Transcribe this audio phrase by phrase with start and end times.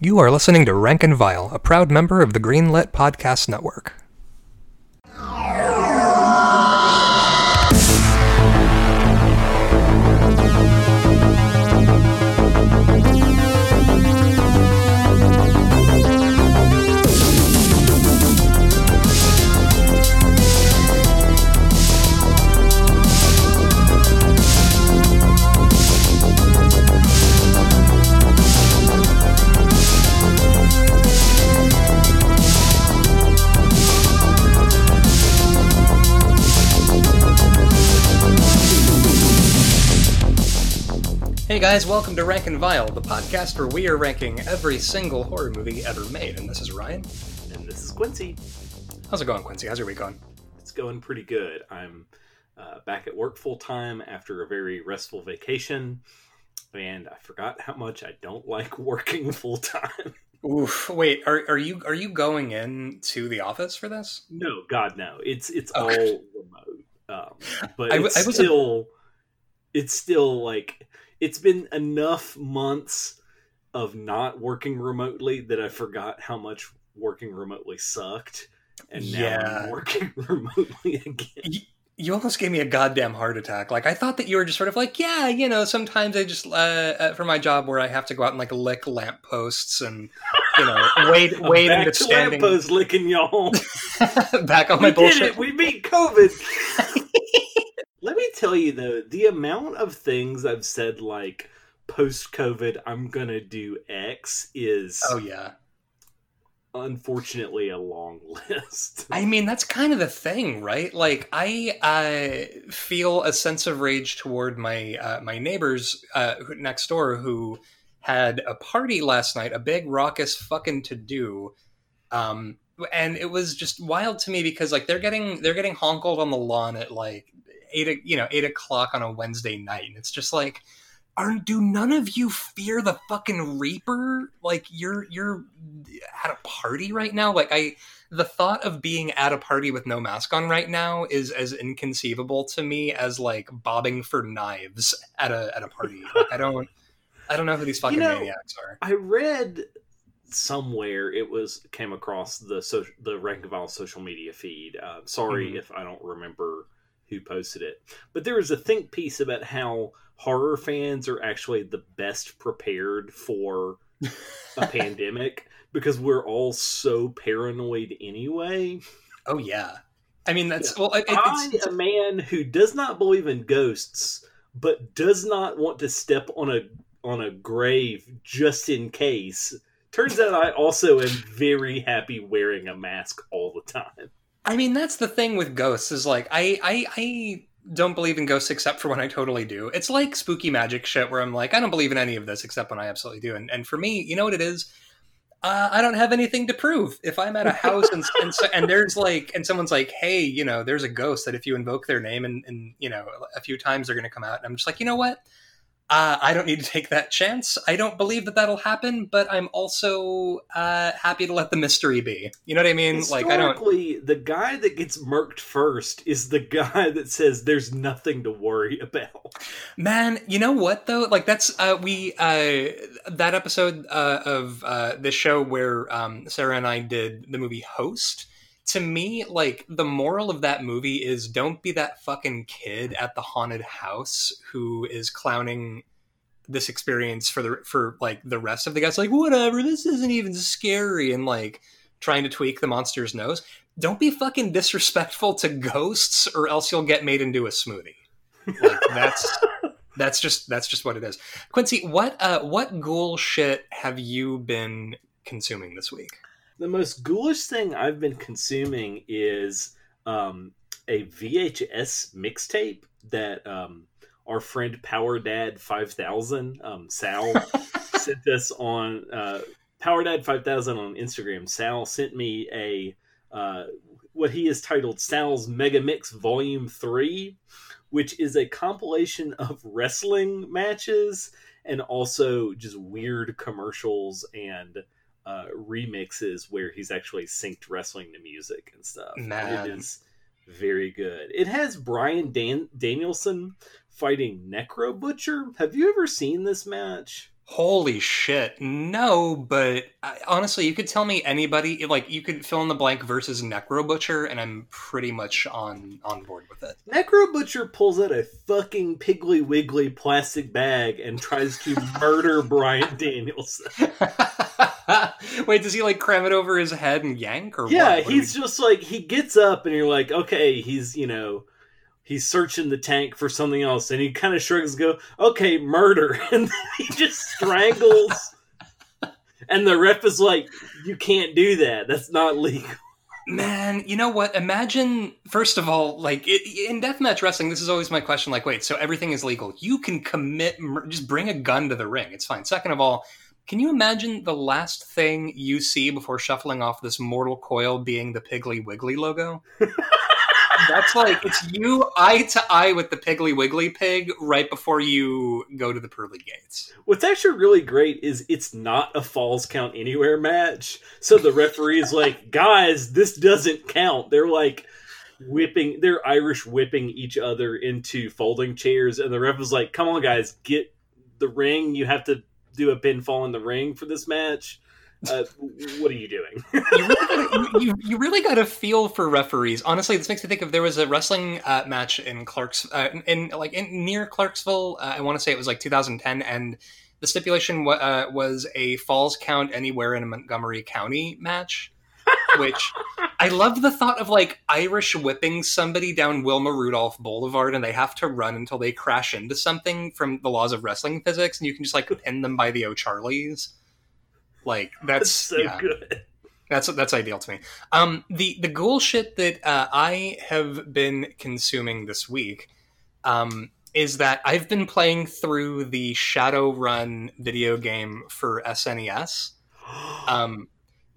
[0.00, 3.94] You are listening to Rank and Vile, a proud member of the Greenlit Podcast Network.
[41.58, 45.24] Hey guys, welcome to Rank and Vile, the podcast where we are ranking every single
[45.24, 46.38] horror movie ever made.
[46.38, 47.02] And this is Ryan.
[47.52, 48.36] And this is Quincy.
[49.10, 49.66] How's it going, Quincy?
[49.66, 50.20] How's your week going?
[50.60, 51.62] It's going pretty good.
[51.68, 52.06] I'm
[52.56, 56.00] uh, back at work full time after a very restful vacation,
[56.74, 60.14] and I forgot how much I don't like working full time.
[60.48, 60.88] Oof!
[60.88, 64.26] Wait, are, are you are you going in to the office for this?
[64.30, 65.18] No, God, no.
[65.26, 66.84] It's it's all remote.
[67.08, 67.34] Um,
[67.76, 68.86] but I, it's I was still,
[69.74, 70.86] it's still like
[71.20, 73.20] it's been enough months
[73.74, 78.48] of not working remotely that I forgot how much working remotely sucked,
[78.90, 79.62] and now Yeah.
[79.64, 81.62] I'm working remotely again.
[81.96, 83.72] You, almost gave me a goddamn heart attack.
[83.72, 86.22] Like I thought that you were just sort of like, yeah, you know, sometimes I
[86.22, 88.86] just uh, uh, for my job where I have to go out and like lick
[88.86, 90.08] lampposts and
[90.58, 93.52] you know wade back into to standing lamppost licking y'all.
[94.44, 95.22] back on my we bullshit.
[95.22, 95.36] it.
[95.36, 96.30] We beat COVID.
[98.00, 101.50] Let me tell you though, the amount of things I've said like
[101.86, 105.52] post COVID, I'm gonna do X is Oh yeah.
[106.74, 109.06] unfortunately a long list.
[109.10, 110.92] I mean, that's kind of the thing, right?
[110.94, 116.86] Like, I uh, feel a sense of rage toward my uh, my neighbors uh, next
[116.88, 117.58] door who
[118.00, 121.54] had a party last night, a big raucous fucking to do,
[122.12, 122.58] um,
[122.92, 126.30] and it was just wild to me because like they're getting they're getting honkled on
[126.30, 127.26] the lawn at like
[127.72, 130.62] eight you know eight o'clock on a Wednesday night, and it's just like.
[131.16, 134.30] Are, do none of you fear the fucking reaper?
[134.40, 135.42] Like you're you're
[136.24, 137.32] at a party right now.
[137.34, 137.74] Like I,
[138.12, 141.52] the thought of being at a party with no mask on right now is as
[141.54, 146.02] inconceivable to me as like bobbing for knives at a at a party.
[146.14, 146.68] Like, I don't
[147.28, 148.78] I don't know who these fucking You know- maniacs are.
[148.80, 149.64] I read
[150.30, 154.76] somewhere it was came across the social, the Rank and Vile social media feed.
[154.76, 155.58] Uh, sorry Mhm.
[155.58, 156.66] if I don't remember
[157.08, 157.82] who posted it,
[158.12, 163.12] but there was a think piece about how horror fans are actually the best prepared
[163.12, 163.76] for
[164.56, 168.80] a pandemic because we're all so paranoid anyway.
[169.26, 169.78] Oh yeah.
[170.26, 173.44] I mean that's well it, I, it's, it's, a man who does not believe in
[173.44, 176.60] ghosts, but does not want to step on a
[177.04, 179.54] on a grave just in case.
[179.92, 184.10] Turns out I also am very happy wearing a mask all the time.
[184.48, 187.44] I mean that's the thing with ghosts is like I I I
[187.74, 189.68] don't believe in ghosts except for when I totally do.
[189.68, 192.44] It's like spooky magic shit where I'm like I don't believe in any of this
[192.44, 193.36] except when I absolutely do.
[193.36, 194.72] And and for me, you know what it is?
[195.42, 196.98] uh, I don't have anything to prove.
[197.04, 200.20] If I'm at a house and and, so, and there's like and someone's like, hey,
[200.20, 203.06] you know, there's a ghost that if you invoke their name and, and you know
[203.36, 205.22] a few times they're to come out, and I'm just like, you know what?
[205.90, 207.56] Uh, I don't need to take that chance.
[207.66, 212.02] I don't believe that that'll happen, but I'm also uh, happy to let the mystery
[212.02, 212.30] be.
[212.44, 213.02] You know what I mean?
[213.10, 213.58] Like I don't.
[213.58, 218.78] The guy that gets murked first is the guy that says there's nothing to worry
[218.80, 219.34] about.
[219.78, 221.06] Man, you know what though?
[221.10, 222.72] Like that's uh we uh
[223.10, 227.64] that episode uh of uh this show where um Sarah and I did the movie
[227.66, 228.26] Host.
[228.68, 233.14] To me, like the moral of that movie is don't be that fucking kid at
[233.14, 235.82] the haunted house who is clowning
[236.48, 240.10] this experience for the for like the rest of the guys like whatever, this isn't
[240.10, 241.60] even scary and like
[242.00, 243.42] trying to tweak the monster's nose.
[243.78, 247.94] Don't be fucking disrespectful to ghosts or else you'll get made into a smoothie.
[248.46, 249.38] Like that's
[249.96, 251.18] that's just that's just what it is.
[251.52, 256.10] Quincy, what uh what ghoul shit have you been consuming this week?
[256.58, 259.76] The most ghoulish thing I've been consuming is
[260.06, 260.52] um,
[260.88, 263.84] a VHS mixtape that um,
[264.26, 267.32] our friend Power Dad Five Thousand um, Sal
[267.94, 269.40] sent us on uh,
[269.78, 271.48] Power Dad Five Thousand on Instagram.
[271.48, 272.96] Sal sent me a
[273.30, 273.64] uh,
[274.12, 277.36] what he has titled Sal's Mega Mix Volume Three,
[277.90, 281.30] which is a compilation of wrestling matches
[281.64, 284.78] and also just weird commercials and
[285.28, 289.12] uh, remixes where he's actually synced wrestling to music and stuff.
[289.16, 289.70] And Man.
[289.70, 289.98] It is
[290.46, 291.30] very good.
[291.34, 293.54] It has Brian Dan- Danielson
[293.90, 295.46] fighting Necro Butcher.
[295.58, 297.30] Have you ever seen this match?
[297.44, 298.58] Holy shit.
[298.60, 302.74] No, but I, honestly, you could tell me anybody, like, you could fill in the
[302.74, 306.76] blank versus Necro Butcher, and I'm pretty much on on board with it.
[306.90, 312.96] Necro Butcher pulls out a fucking Piggly Wiggly plastic bag and tries to murder Brian
[312.96, 313.90] Danielson.
[315.46, 318.04] Wait, does he, like, cram it over his head and yank, or Yeah, what?
[318.06, 321.44] What he's we- just like, he gets up and you're like, okay, he's, you know,
[322.02, 325.58] he's searching the tank for something else and he kind of shrugs and go, okay,
[325.58, 326.18] murder.
[326.32, 328.34] And he just strangles.
[329.48, 330.48] and the ref is like,
[330.86, 331.86] you can't do that.
[331.88, 332.70] That's not legal.
[333.30, 334.34] Man, you know what?
[334.34, 336.40] Imagine, first of all, like it,
[336.70, 338.30] in deathmatch wrestling, this is always my question.
[338.32, 339.52] Like, wait, so everything is legal?
[339.58, 342.06] You can commit, mur- just bring a gun to the ring.
[342.10, 342.46] It's fine.
[342.46, 343.04] Second of all,
[343.48, 348.12] can you imagine the last thing you see before shuffling off this mortal coil being
[348.12, 349.42] the Piggly Wiggly logo?
[350.68, 355.46] That's like it's you eye to eye with the Piggly Wiggly pig right before you
[355.56, 356.72] go to the pearly gates.
[356.84, 360.80] What's actually really great is it's not a falls count anywhere match.
[361.00, 364.10] So the referee is like, guys, this doesn't count.
[364.10, 364.66] They're like
[365.20, 368.98] whipping, they're Irish whipping each other into folding chairs.
[368.98, 370.74] And the ref is like, come on, guys, get
[371.18, 371.74] the ring.
[371.74, 372.22] You have to
[372.58, 374.60] do a pinfall in the ring for this match.
[375.08, 375.22] Uh,
[375.78, 376.42] what are you doing?
[376.52, 379.62] you really, gotta, you, you, really got to feel for referees.
[379.62, 382.88] Honestly, this makes me think of there was a wrestling uh, match in Clarks, uh,
[383.06, 384.76] in, like in, near Clarksville.
[384.80, 386.56] Uh, I want to say it was like 2010, and
[386.98, 391.72] the stipulation wa- uh, was a falls count anywhere in a Montgomery County match.
[392.36, 392.72] Which
[393.18, 397.72] I love the thought of like Irish whipping somebody down Wilma Rudolph Boulevard, and they
[397.72, 401.46] have to run until they crash into something from the laws of wrestling physics, and
[401.46, 403.50] you can just like pin them by the O'Charley's.
[404.44, 405.60] Like that's, That's so yeah.
[405.60, 406.02] good.
[406.50, 407.40] That's that's ideal to me.
[407.72, 412.48] Um, the the ghoul shit that uh, I have been consuming this week
[413.04, 419.32] um, is that I've been playing through the Shadowrun video game for SNES.
[420.08, 420.48] Um,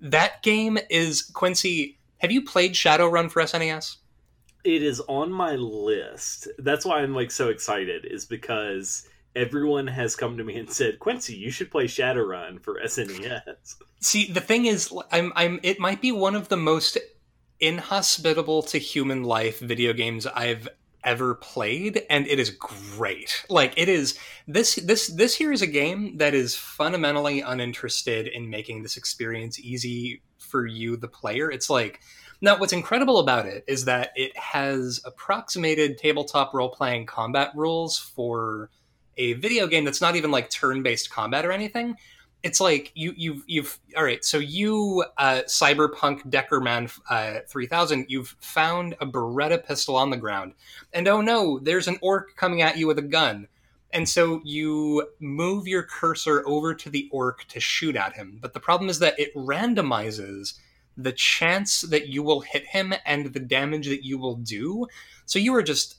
[0.02, 2.00] that game is Quincy.
[2.18, 3.98] Have you played Shadowrun for SNES?
[4.64, 6.48] it is on my list.
[6.60, 11.00] That's why I'm like so excited, is because everyone has come to me and said,
[11.00, 13.76] Quincy, you should play Shadowrun for SNES.
[14.00, 15.60] See, the thing is, I'm I'm.
[15.64, 16.98] It might be one of the most
[17.60, 20.68] inhospitable to human life video games I've
[21.04, 23.46] ever played and it is great.
[23.50, 24.18] Like it is
[24.48, 29.60] this this this here is a game that is fundamentally uninterested in making this experience
[29.60, 31.50] easy for you the player.
[31.52, 32.02] It's like
[32.42, 38.70] now what's incredible about it is that it has approximated tabletop role-playing combat rules for
[39.18, 41.96] a video game that's not even like turn-based combat or anything
[42.44, 48.36] it's like you you've you've all right so you uh cyberpunk deckerman uh 3000 you've
[48.40, 50.54] found a beretta pistol on the ground.
[50.94, 53.48] And oh no there's an orc coming at you with a gun.
[53.94, 58.40] And so you move your cursor over to the orc to shoot at him.
[58.42, 60.54] But the problem is that it randomizes
[60.98, 64.88] the chance that you will hit him and the damage that you will do.
[65.26, 65.98] So you are just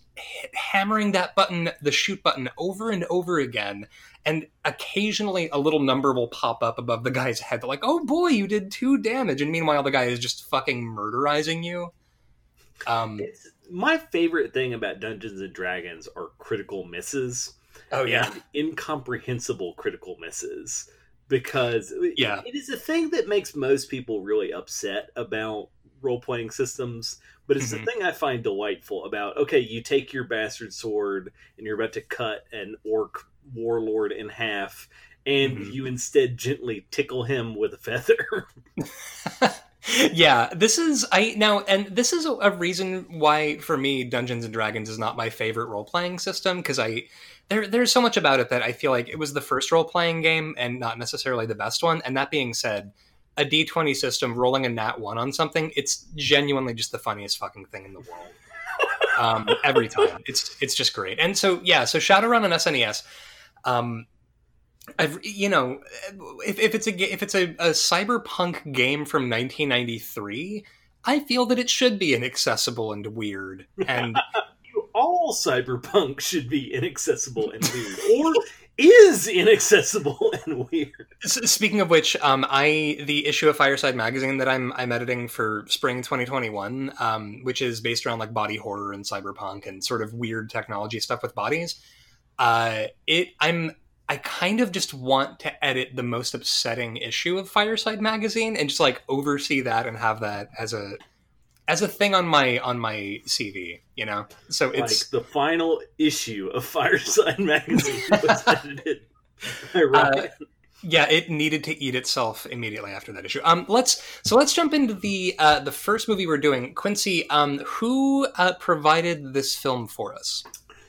[0.55, 3.87] hammering that button the shoot button over and over again
[4.27, 8.05] and occasionally a little number will pop up above the guy's head They're like oh
[8.05, 11.93] boy you did two damage and meanwhile the guy is just fucking murderizing you
[12.87, 17.55] um It's, my favorite thing about Dungeons and Dragons are critical misses.
[17.91, 20.91] oh yeah incomprehensible critical misses
[21.29, 22.43] because Yeah.
[22.45, 25.71] it is a thing that makes most people really upset about
[26.03, 27.85] role playing systems but it's Mhm.
[27.85, 31.93] the thing i find delightful about okay you take your bastard sword and you're about
[31.93, 34.89] to cut an orc warlord in half
[35.27, 35.73] and Mhm.
[35.73, 38.47] you instead gently tickle him with a feather
[40.13, 44.45] yeah this is i now and this is a, a reason why for me dungeons
[44.45, 47.03] and dragons is not my favorite role-playing system because i
[47.49, 50.23] there, there's so much about it that i feel like it was the first role-playing
[50.23, 52.93] game and not necessarily the best one and that being said
[53.37, 57.67] a d20 system rolling a nat 1 on something it's genuinely just the funniest fucking
[57.67, 58.27] thing in the world.
[59.19, 60.23] Um, every time.
[60.27, 61.19] It's it's just great.
[61.19, 63.03] And so yeah so shadowrun on snes
[63.65, 64.07] um,
[64.99, 65.81] I've you know
[66.47, 70.65] if, if it's a if it's a, a cyberpunk game from 1993,
[71.05, 73.67] I feel that it should be inaccessible and weird.
[73.87, 74.17] And
[74.95, 77.99] all cyberpunk should be inaccessible and weird.
[78.15, 78.35] Or
[78.79, 84.49] is inaccessible and weird speaking of which, um, I the issue of Fireside magazine that
[84.49, 89.05] I'm I'm editing for spring 2021, um, which is based around like body horror and
[89.05, 91.81] cyberpunk and sort of weird technology stuff with bodies.
[92.39, 93.77] Uh, it I'm
[94.09, 98.69] I kind of just want to edit the most upsetting issue of Fireside magazine and
[98.69, 100.97] just like oversee that and have that as a
[101.69, 104.27] as a thing on my on my CV, you know.
[104.49, 109.03] So it's like the final issue of Fireside magazine was edited.
[109.75, 110.29] Uh,
[110.83, 113.41] yeah, it needed to eat itself immediately after that issue.
[113.45, 116.75] Um, let's so let's jump into the uh, the first movie we're doing.
[116.75, 120.45] Quincy, um, who uh, provided this film for us?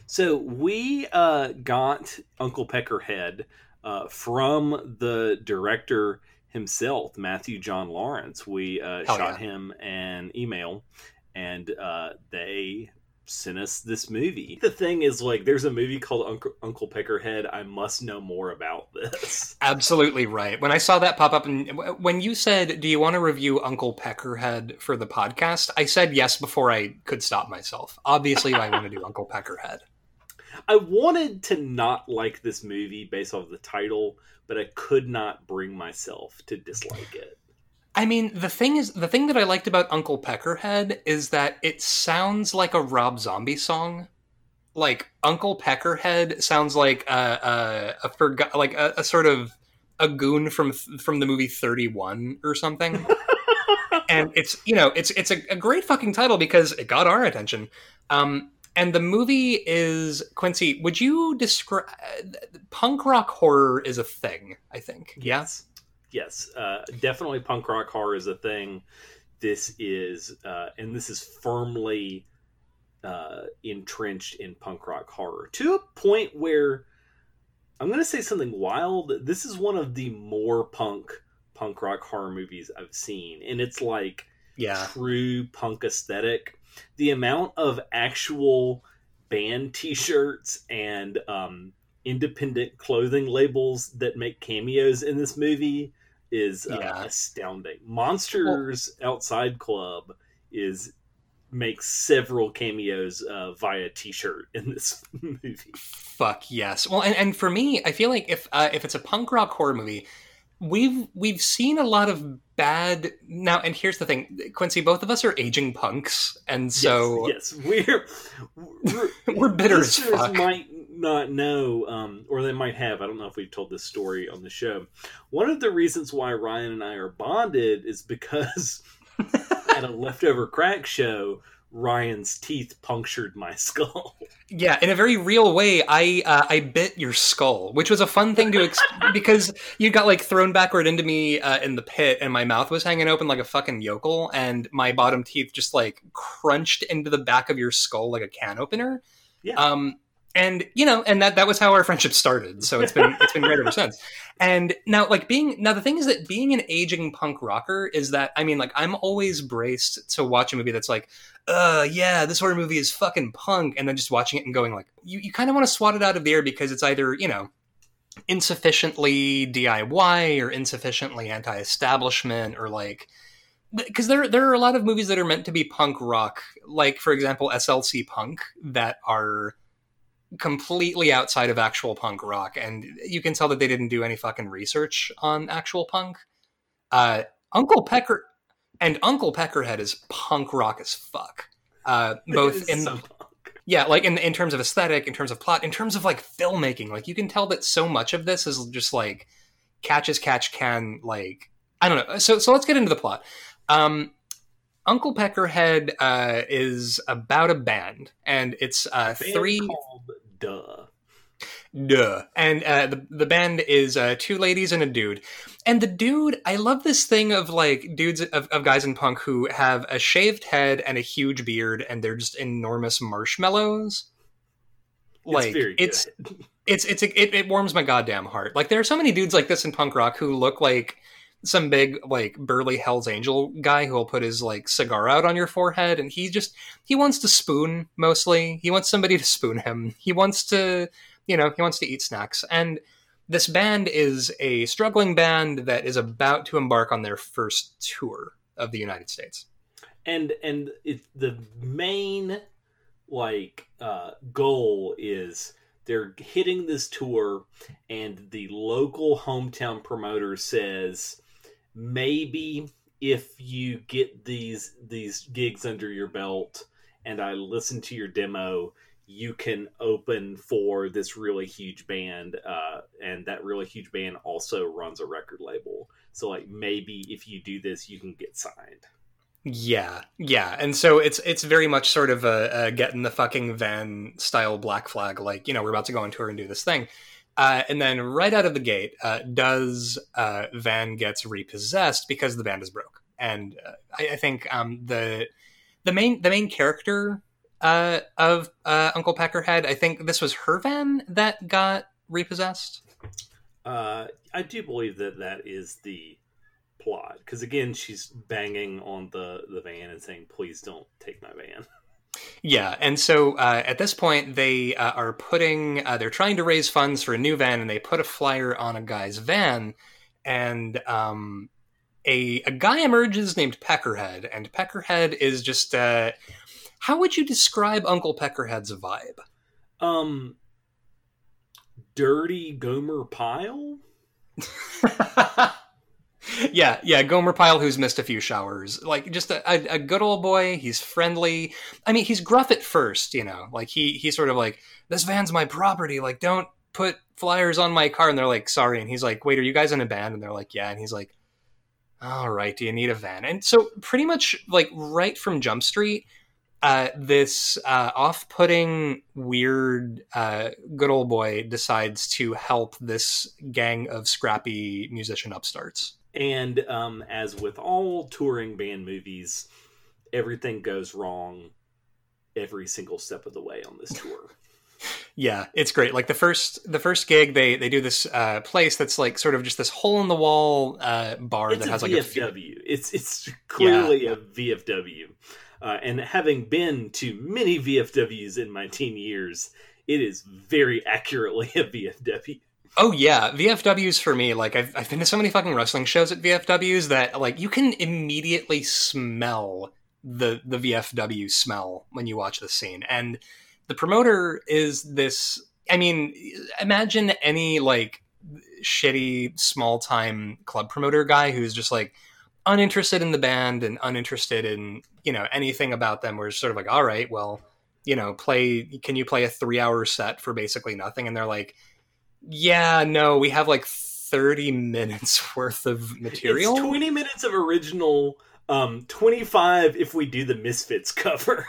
[0.08, 3.46] So we uh, got Uncle Peckerhead
[3.84, 6.22] uh, from the director
[6.54, 8.48] himself, Matthew John Lawrence.
[8.48, 9.38] We uh, shot yeah.
[9.38, 10.84] him an email,
[11.36, 12.92] and uh, they
[13.26, 14.60] sent us this movie.
[14.62, 17.50] The thing is, like, there's a movie called Uncle, Uncle Peckerhead.
[17.52, 19.56] I must know more about this.
[19.62, 20.60] Absolutely right.
[20.62, 23.62] When I saw that pop up, and when you said, "Do you want to review
[23.62, 27.98] Uncle Peckerhead for the podcast?" I said yes before I could stop myself.
[28.06, 29.80] Obviously, I want to do Uncle Peckerhead.
[30.68, 34.18] I wanted to not like this movie based off the title,
[34.48, 37.38] but I could not bring myself to dislike it.
[37.96, 41.58] I mean, the thing is, the thing that I liked about Uncle Peckerhead is that
[41.62, 44.08] it sounds like a Rob Zombie song.
[44.74, 49.56] Like Uncle Peckerhead sounds like a a, a forgot like a, a sort of
[50.00, 53.06] a goon from from the movie Thirty One or something.
[54.10, 57.24] and it's you know it's it's a, a great fucking title because it got our
[57.24, 57.70] attention.
[58.10, 60.82] Um, and the movie is Quincy.
[60.82, 61.86] Would you describe
[62.70, 64.58] punk rock horror is a thing?
[64.72, 65.18] I think.
[65.22, 65.66] Yes.
[66.12, 66.50] Yes.
[66.56, 68.82] Uh, definitely punk rock horror is a thing.
[69.40, 72.26] This is, uh, and this is firmly
[73.04, 76.86] uh, entrenched in punk rock horror to a point where
[77.80, 79.12] I'm going to say something wild.
[79.24, 81.12] This is one of the more punk
[81.54, 84.26] punk rock horror movies I've seen, and it's like
[84.56, 84.88] Yeah.
[84.92, 86.58] true punk aesthetic.
[86.98, 88.84] The amount of actual
[89.30, 91.72] band T-shirts and um,
[92.06, 95.94] independent clothing labels that make cameos in this movie
[96.32, 97.04] is uh, Yeah.
[97.04, 97.78] astounding.
[97.86, 100.14] Monsters Outside Club
[100.52, 100.94] is
[101.52, 105.56] makes several cameos uh, via T-shirt in this movie.
[105.76, 106.90] Fuck yes.
[106.90, 109.52] Well, and, and for me, I feel like if uh, if it's a punk rock
[109.52, 110.08] horror movie,
[110.64, 113.60] we've we've seen a lot of bad now.
[113.60, 117.66] And here's the thing, Quincy, both of us are aging punks, and so yes, yes.
[117.66, 118.06] we're
[118.56, 120.34] we're, We're bitter as fuck.
[120.34, 123.02] Might not know, um, or they might have.
[123.02, 124.88] I don't know if we've told this story on the show.
[125.30, 128.84] One of the reasons why Ryan and I are bonded is because
[129.76, 131.42] at a leftover crack show,
[131.74, 134.16] Ryan's teeth punctured my skull.
[134.48, 138.08] yeah, in a very real way, I uh, I bit your skull, which was a
[138.08, 138.80] fun thing to ex-
[139.14, 142.70] because you got like thrown backward into me uh, in the pit, and my mouth
[142.72, 147.10] was hanging open like a fucking yokel, and my bottom teeth just like crunched into
[147.10, 149.02] the back of your skull like a can opener.
[149.42, 149.56] Yeah.
[149.56, 149.98] Um,
[150.36, 152.64] and you know, and that that was how our friendship started.
[152.64, 154.02] So it's been it's been great ever since.
[154.40, 158.12] And now, like being now, the thing is that being an aging punk rocker is
[158.12, 161.08] that I mean, like I'm always braced to watch a movie that's like,
[161.48, 164.74] uh, yeah, this horror movie is fucking punk, and then just watching it and going
[164.74, 166.84] like, you you kind of want to swat it out of the air because it's
[166.84, 167.50] either you know
[168.28, 173.08] insufficiently DIY or insufficiently anti-establishment or like
[173.76, 176.42] because there there are a lot of movies that are meant to be punk rock,
[176.68, 179.56] like for example SLC Punk, that are
[180.40, 184.16] completely outside of actual punk rock, and you can tell that they didn't do any
[184.16, 186.18] fucking research on actual punk.
[186.92, 188.26] Uh, Uncle Pecker
[188.80, 191.50] and Uncle Peckerhead is punk rock as fuck.
[191.86, 193.00] Uh, both in so
[193.66, 196.22] yeah, like in in terms of aesthetic, in terms of plot, in terms of like
[196.22, 199.28] filmmaking, like you can tell that so much of this is just like
[199.82, 201.00] catch as catch can.
[201.04, 201.50] Like
[201.82, 202.18] I don't know.
[202.18, 203.24] So so let's get into the plot.
[203.70, 204.12] Um,
[204.86, 209.62] Uncle Peckerhead uh, is about a band, and it's uh, three.
[210.44, 210.86] Duh.
[211.88, 212.24] Duh.
[212.36, 215.22] And uh, the the band is uh, two ladies and a dude.
[215.66, 219.20] And the dude, I love this thing of like dudes of, of guys in punk
[219.20, 224.12] who have a shaved head and a huge beard, and they're just enormous marshmallows.
[225.26, 226.08] Like it's very it's
[226.68, 228.56] it's it's it, it warms my goddamn heart.
[228.56, 230.98] Like there are so many dudes like this in punk rock who look like
[231.44, 235.36] some big like burly Hell's Angel guy who will put his like cigar out on
[235.36, 238.60] your forehead, and he just he wants to spoon mostly.
[238.62, 239.96] He wants somebody to spoon him.
[239.98, 240.90] He wants to
[241.28, 242.80] you know he wants to eat snacks and.
[243.30, 248.34] This band is a struggling band that is about to embark on their first tour
[248.58, 249.46] of the United States.
[250.06, 252.40] and and it, the main
[253.10, 255.54] like uh, goal is
[255.86, 257.46] they're hitting this tour
[257.90, 261.22] and the local hometown promoter says
[261.76, 266.66] maybe if you get these these gigs under your belt
[267.06, 268.74] and I listen to your demo
[269.06, 274.66] you can open for this really huge band uh, and that really huge band also
[274.66, 275.90] runs a record label.
[276.14, 278.88] So like maybe if you do this you can get signed.
[279.46, 283.12] Yeah, yeah, and so it's it's very much sort of a, a get in the
[283.12, 286.38] fucking van style Black Flag, like you know we're about to go on tour and
[286.38, 286.88] do this thing,
[287.36, 292.38] Uh, and then right out of the gate, uh, does uh, Van gets repossessed because
[292.38, 295.28] the band is broke, and uh, I, I, think um, the
[295.84, 297.24] the main the main character
[297.62, 302.82] uh, of uh, Uncle Peckerhead, I think this was her van that got repossessed.
[303.66, 306.18] I do believe that that is the
[306.80, 311.32] plot because again, she's banging on the the van and saying, "Please don't take my
[311.36, 311.66] van."
[312.42, 316.44] Yeah, and so uh, at this point, they uh, are putting, uh, they're trying to
[316.44, 319.74] raise funds for a new van, and they put a flyer on a guy's van,
[320.26, 321.50] and um,
[322.06, 326.12] a a guy emerges named Peckerhead, and Peckerhead is just, uh,
[326.80, 329.20] how would you describe Uncle Peckerhead's vibe?
[329.80, 330.36] Um,
[331.96, 333.80] dirty Gomer Pyle.
[336.52, 338.82] yeah, yeah, Gomer Pyle who's missed a few showers.
[338.84, 340.58] Like just a, a, a, good old boy.
[340.58, 341.54] He's friendly.
[341.86, 343.48] I mean, he's gruff at first, you know.
[343.52, 347.72] Like he he's sort of like, This van's my property, like don't put flyers on
[347.72, 348.80] my car and they're like, sorry.
[348.82, 350.14] And he's like, Wait, are you guys in a band?
[350.14, 351.14] And they're like, Yeah, and he's like,
[352.02, 353.26] All right, do you need a van?
[353.26, 356.06] And so pretty much like right from Jump Street,
[356.62, 364.08] uh, this uh, off-putting, weird, uh, good old boy decides to help this gang of
[364.08, 365.98] scrappy musician upstarts.
[366.14, 369.48] And um, as with all touring band movies,
[370.12, 371.50] everything goes wrong
[372.36, 374.30] every single step of the way on this tour.
[375.16, 375.94] yeah, it's great.
[375.94, 379.36] Like the first the first gig, they they do this uh, place that's like sort
[379.36, 381.92] of just this hole in the wall uh, bar it's that has VFW.
[381.92, 382.62] like a few...
[382.66, 384.12] it's it's clearly yeah.
[384.12, 385.10] a VFW.
[385.62, 389.52] Uh, and having been to many VFWs in my teen years,
[389.88, 392.42] it is very accurately a VFW.
[392.76, 394.34] Oh yeah, VFWs for me.
[394.34, 397.50] Like I've I've been to so many fucking wrestling shows at VFWs that like you
[397.50, 399.72] can immediately smell
[400.04, 402.84] the the VFW smell when you watch the scene.
[402.90, 403.20] And
[403.68, 405.42] the promoter is this.
[405.70, 406.14] I mean,
[406.60, 408.02] imagine any like
[408.64, 411.94] shitty small time club promoter guy who's just like
[412.46, 416.18] uninterested in the band and uninterested in you know anything about them.
[416.18, 417.40] We're sort of like, all right, well,
[417.86, 418.64] you know, play.
[418.82, 421.08] Can you play a three hour set for basically nothing?
[421.08, 421.54] And they're like
[422.28, 426.54] yeah, no, we have like 30 minutes worth of material.
[426.54, 428.18] It's 20 minutes of original
[428.50, 431.46] um 25 if we do the misfits cover.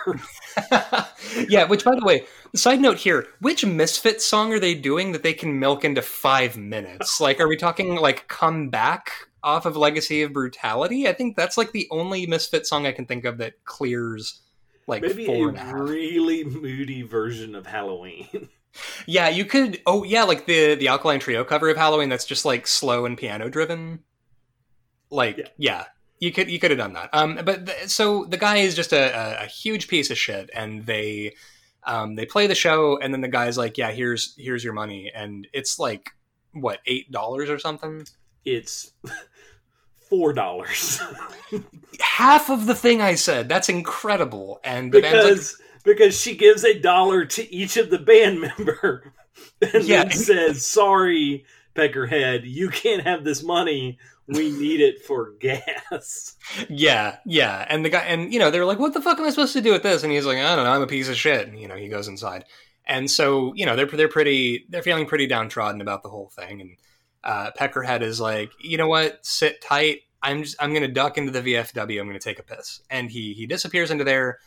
[1.48, 5.24] Yeah which by the way side note here which misfits song are they doing that
[5.24, 7.20] they can milk into five minutes?
[7.24, 9.10] Like are we talking like come back
[9.42, 11.08] off of legacy of brutality?
[11.08, 14.40] I think that's like the only misfit song i can think of that clears
[14.86, 18.48] like maybe four a really moody version of halloween
[19.06, 19.80] yeah, you could.
[19.86, 22.08] Oh, yeah, like the the Alkaline Trio cover of Halloween.
[22.08, 24.00] That's just like slow and piano driven.
[25.10, 25.48] Like, yeah.
[25.58, 25.84] yeah,
[26.18, 27.10] you could you could have done that.
[27.12, 30.50] Um, but th- so the guy is just a, a, a, huge piece of shit,
[30.54, 31.34] and they
[31.84, 35.12] um they play the show, and then the guy's like, yeah, here's here's your money,
[35.14, 36.10] and it's like
[36.52, 38.06] what eight dollars or something.
[38.44, 38.92] It's.
[40.08, 41.00] four dollars.
[42.00, 43.48] Half of the thing I said.
[43.48, 44.60] That's incredible.
[44.62, 49.14] And because because she gives a dollar to each of the band member
[49.60, 50.04] and yeah.
[50.04, 51.44] then says, "Sorry,
[51.74, 53.98] Peckerhead, you can't have this money.
[54.26, 56.36] We need it for gas."
[56.68, 57.64] Yeah, yeah.
[57.68, 59.60] And the guy, and you know, they're like, "What the fuck am I supposed to
[59.60, 60.72] do with this?" And he's like, "I don't know.
[60.72, 62.44] I'm a piece of shit." And, you know, he goes inside,
[62.86, 66.60] and so you know, they're they're pretty, they're feeling pretty downtrodden about the whole thing.
[66.60, 66.76] And
[67.22, 69.24] uh, Peckerhead is like, "You know what?
[69.24, 70.00] Sit tight.
[70.22, 72.00] I'm just, I'm going to duck into the VFW.
[72.00, 74.38] I'm going to take a piss." And he he disappears into there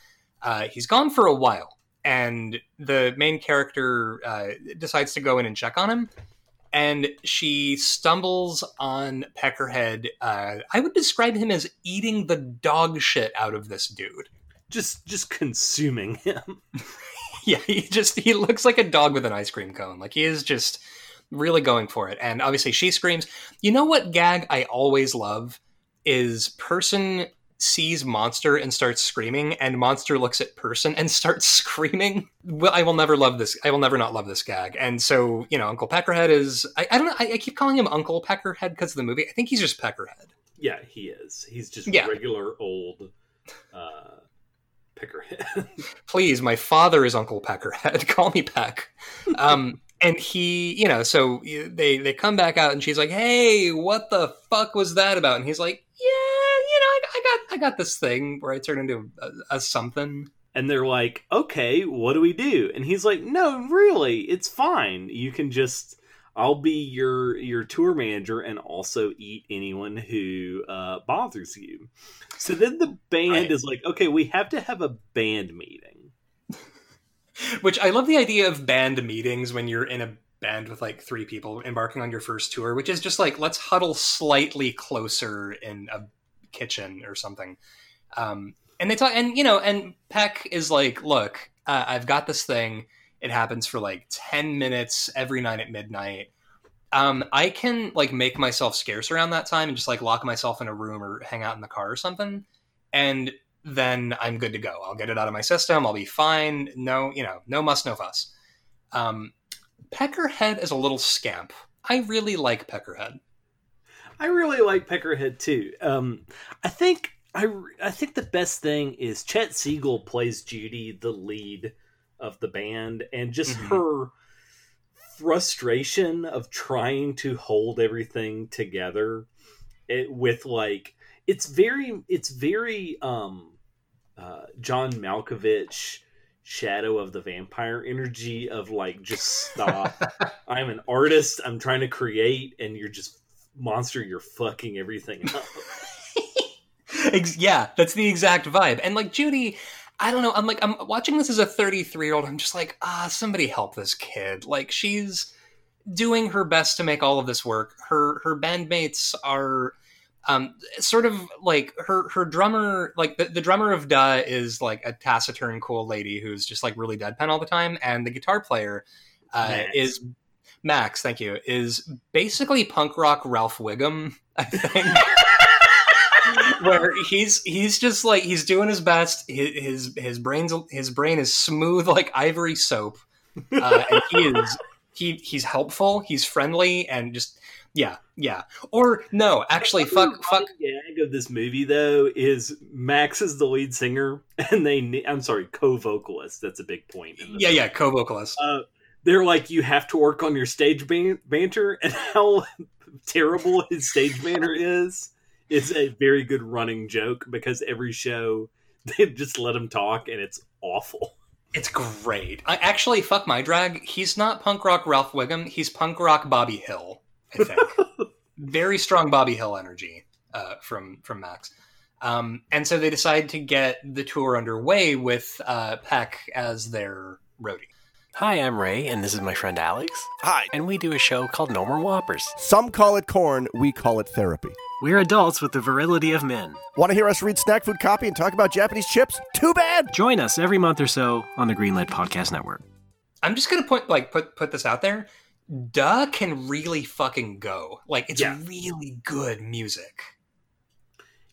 [0.42, 5.46] uh, he's gone for a while, and the main character uh, decides to go in
[5.46, 6.10] and check on him.
[6.74, 10.08] And she stumbles on Peckerhead.
[10.22, 14.30] Uh, I would describe him as eating the dog shit out of this dude.
[14.70, 16.62] Just, just consuming him.
[17.48, 20.00] yeah, he just he looks like a dog with an ice cream cone.
[20.00, 20.80] Like he is just
[21.32, 22.18] really going for it.
[22.22, 23.26] And obviously, she screams.
[23.62, 25.60] You know what gag I always love
[26.06, 32.30] is person sees monster and starts screaming and monster looks at person and starts screaming.
[32.44, 34.78] Well i will never love this i will never not love this gag.
[34.80, 37.78] And so you know uncle peckerhead is i, I don't know I, I, keep calling
[37.78, 39.28] him uncle peckerhead because of the movie.
[39.28, 40.28] I think he's just peckerhead.
[40.58, 41.44] Yeah he is.
[41.50, 42.06] He's just yeah.
[42.06, 43.12] regular old
[43.74, 44.18] uh
[44.96, 45.68] peckerhead.
[46.08, 48.08] Please my father is uncle peckerhead.
[48.10, 48.90] Call me peck.
[49.38, 53.72] Um and he you know so they they come back out and she's like hey
[53.72, 55.38] what the fuck was that about?
[55.38, 55.87] And he's like
[57.28, 60.30] I got I got this thing where I turn into a, a something.
[60.56, 62.72] And they're like, okay, what do we do?
[62.74, 65.08] And he's like, no, really, it's fine.
[65.08, 65.98] You can just
[66.38, 71.90] I'll be your your tour manager and also eat anyone who uh, bothers you.
[72.38, 73.52] So then the band right.
[73.52, 76.12] is like, okay, we have to have a band meeting.
[77.62, 81.02] Which I love the idea of band meetings when you're in a band with like
[81.02, 85.52] three people embarking on your first tour, which is just like let's huddle slightly closer
[85.52, 86.04] in a
[86.58, 87.58] kitchen or something.
[88.16, 92.28] Um, and they talk, and you know, and Peck is like, look, uh, I've got
[92.28, 92.86] this thing.
[93.22, 96.32] It happens for like ten minutes every night at midnight.
[96.92, 100.62] Um, I can like make myself scarce around that time and just like lock myself
[100.62, 102.46] in a room or hang out in the car or something,
[102.94, 103.32] and
[103.64, 104.80] then I'm good to go.
[104.86, 105.86] I'll get it out of my system.
[105.86, 106.70] I'll be fine.
[106.76, 108.34] No, you know, no muss, no fuss.
[108.94, 109.34] Um,
[109.92, 111.52] Peckerhead is a little scamp.
[111.90, 113.20] I really like Peckerhead.
[114.20, 115.74] I really like Peckerhead too.
[115.82, 116.22] Um,
[116.64, 117.48] I think I
[117.82, 121.74] I think the best thing is Chet Siegel plays Judy, the lead
[122.20, 123.68] of the band, and just mm-hmm.
[123.68, 124.12] her
[125.18, 129.26] frustration of trying to hold everything together
[129.88, 133.52] it, with like it's very it's very um
[134.18, 136.00] uh John Malkovich
[136.44, 139.94] shadow of the vampire energy of like just stop
[140.48, 143.20] i'm an artist i'm trying to create and you're just
[143.60, 145.44] monster you're fucking everything up.
[147.38, 148.80] Yeah that's the exact vibe.
[148.84, 149.58] And like judy
[150.00, 152.54] i don't know i'm like i'm watching this as a 33 year old i'm just
[152.54, 154.46] like ah somebody help this kid.
[154.46, 155.34] Like she's
[155.94, 157.76] doing her best to make all of this work.
[157.88, 159.74] Her her bandmates are
[160.28, 164.82] um, sort of like her her drummer like the, the drummer of duh is like
[164.84, 168.42] a taciturn cool lady who's just like really deadpan all the time and the guitar
[168.42, 168.84] player
[169.34, 169.72] uh, max.
[169.74, 170.04] is
[170.64, 174.86] max thank you is basically punk rock ralph wiggum i think
[176.62, 181.20] where he's he's just like he's doing his best his his, his brain's his brain
[181.20, 182.98] is smooth like ivory soap
[183.52, 184.58] uh, and he is
[184.94, 187.40] he he's helpful he's friendly and just
[187.78, 188.44] yeah, yeah.
[188.72, 190.46] Or no, actually, fuck, fuck.
[190.60, 195.04] gag of this movie though is Max is the lead singer, and they.
[195.08, 196.42] I'm sorry, co-vocalist.
[196.42, 197.20] That's a big point.
[197.38, 198.36] yeah, yeah, co-vocalist.
[198.42, 198.62] Uh,
[199.08, 202.44] they're like, you have to work on your stage ban- banter, and how
[203.06, 205.12] terrible his stage banter is
[205.50, 208.50] is a very good running joke because every show
[208.98, 211.16] they just let him talk, and it's awful.
[211.54, 212.44] It's great.
[212.46, 213.82] I actually fuck my drag.
[213.82, 215.48] He's not punk rock Ralph Wiggum.
[215.48, 217.02] He's punk rock Bobby Hill.
[217.34, 217.60] I think.
[218.38, 221.52] Very strong Bobby Hill energy uh, from from Max.
[222.02, 227.20] Um, and so they decide to get the tour underway with uh, Peck as their
[227.42, 227.70] roadie.
[228.18, 229.92] Hi, I'm Ray, and this is my friend Alex.
[230.22, 230.48] Hi.
[230.52, 232.28] And we do a show called No More Whoppers.
[232.40, 234.50] Some call it corn, we call it therapy.
[234.82, 236.56] We're adults with the virility of men.
[236.78, 239.20] Want to hear us read snack food copy and talk about Japanese chips?
[239.36, 239.94] Too bad!
[239.94, 242.64] Join us every month or so on the Greenlit Podcast Network.
[243.22, 245.06] I'm just gonna put like put put this out there.
[245.70, 247.82] Duh can really fucking go.
[247.88, 248.40] Like it's yeah.
[248.48, 250.02] really good music.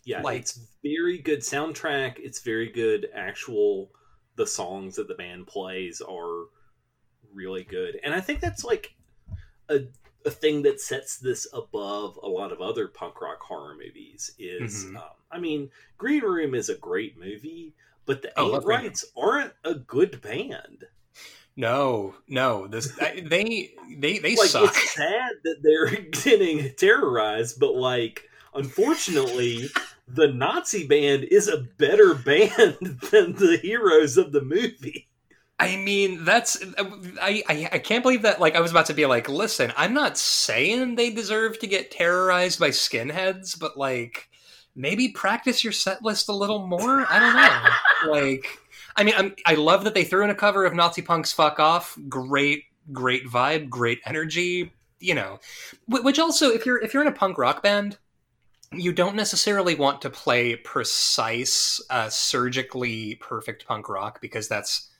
[0.05, 2.17] Yeah, like, it's very good soundtrack.
[2.19, 3.89] It's very good actual
[4.37, 6.49] the songs that the band plays are
[7.33, 8.01] really good.
[8.03, 8.95] And I think that's like
[9.69, 9.81] a
[10.27, 14.87] a thing that sets this above a lot of other punk rock horror movies is
[14.87, 14.97] mm-hmm.
[14.97, 17.75] um, I mean, Green Room is a great movie,
[18.07, 20.85] but the oh, Ain't Rights aren't a good band.
[21.57, 22.67] No, no.
[22.67, 24.71] This they they they like, suck.
[24.71, 29.69] It's sad that they're getting terrorized, but like, unfortunately,
[30.09, 32.77] the Nazi band is a better band
[33.11, 35.09] than the heroes of the movie.
[35.59, 36.63] I mean, that's
[37.23, 38.41] I, I I can't believe that.
[38.41, 41.93] Like, I was about to be like, listen, I'm not saying they deserve to get
[41.93, 44.29] terrorized by skinheads, but like,
[44.75, 47.07] maybe practice your set list a little more.
[47.09, 48.47] I don't know, like
[48.97, 51.59] I mean, I'm, i love that they threw in a cover of Nazi Punks "Fuck
[51.59, 54.73] Off." Great, great vibe, great energy.
[55.01, 55.41] You know,
[55.87, 57.99] which also, if you're if you're in a punk rock band,
[58.73, 64.91] you don't necessarily want to play precise, uh, surgically perfect punk rock because that's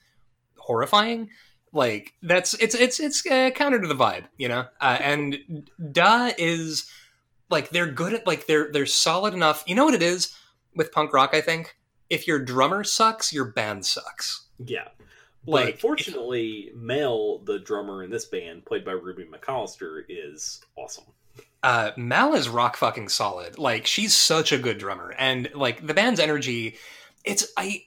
[0.65, 1.29] horrifying.
[1.71, 4.65] Like that's it's it's it's uh, counter to the vibe, you know.
[4.79, 6.89] Uh, and Duh is
[7.49, 9.63] like they're good at like they're they're solid enough.
[9.67, 10.35] You know what it is
[10.75, 11.31] with punk rock?
[11.33, 11.75] I think
[12.09, 14.45] if your drummer sucks, your band sucks.
[14.57, 14.87] Yeah.
[15.47, 20.61] Like, but fortunately, if, Mel, the drummer in this band, played by Ruby McAllister, is
[20.75, 21.05] awesome.
[21.61, 23.57] Uh, Mel is rock fucking solid.
[23.59, 26.77] Like she's such a good drummer, and like the band's energy,
[27.23, 27.83] it's I,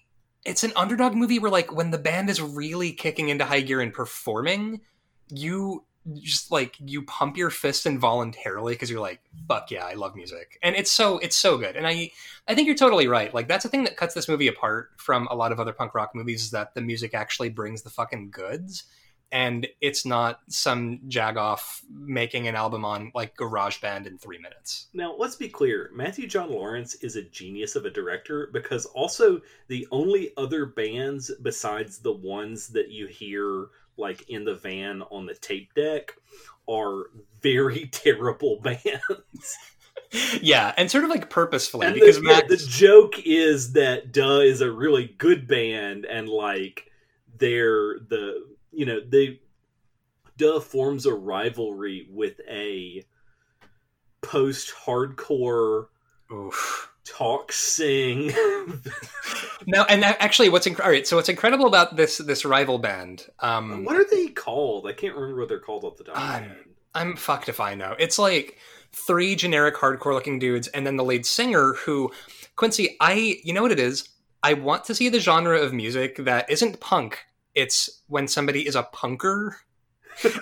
[0.48, 3.80] it's an underdog movie where like when the band is really kicking into high gear
[3.80, 4.80] and performing,
[5.28, 5.84] you
[6.14, 10.58] just like you pump your fist involuntarily because you're like fuck yeah i love music.
[10.62, 11.76] And it's so it's so good.
[11.76, 12.10] And i
[12.46, 13.32] i think you're totally right.
[13.32, 15.94] Like that's the thing that cuts this movie apart from a lot of other punk
[15.94, 18.84] rock movies is that the music actually brings the fucking goods
[19.30, 25.14] and it's not some jagoff making an album on like GarageBand in three minutes now
[25.18, 29.86] let's be clear matthew john lawrence is a genius of a director because also the
[29.90, 33.66] only other bands besides the ones that you hear
[33.98, 36.14] like in the van on the tape deck
[36.68, 37.06] are
[37.42, 39.58] very terrible bands.
[40.40, 42.48] yeah, and sort of like purposefully And because the, Max.
[42.48, 46.90] the joke is that Duh is a really good band, and like
[47.38, 49.40] they're the you know they
[50.36, 53.04] Duh forms a rivalry with a
[54.22, 55.86] post-hardcore
[56.32, 56.92] Oof.
[57.04, 58.32] talk sing.
[59.66, 61.06] Now, and actually, what's inc- all right?
[61.06, 63.26] So, what's incredible about this this rival band?
[63.40, 64.86] Um, what are they called?
[64.86, 66.56] I can't remember what they're called off the top of my Um.
[66.94, 67.94] I'm fucked if I know.
[67.98, 68.58] It's like
[68.92, 72.12] three generic hardcore looking dudes, and then the lead singer who
[72.56, 72.96] Quincy.
[73.00, 74.08] I you know what it is.
[74.42, 77.26] I want to see the genre of music that isn't punk.
[77.58, 79.56] It's when somebody is a punker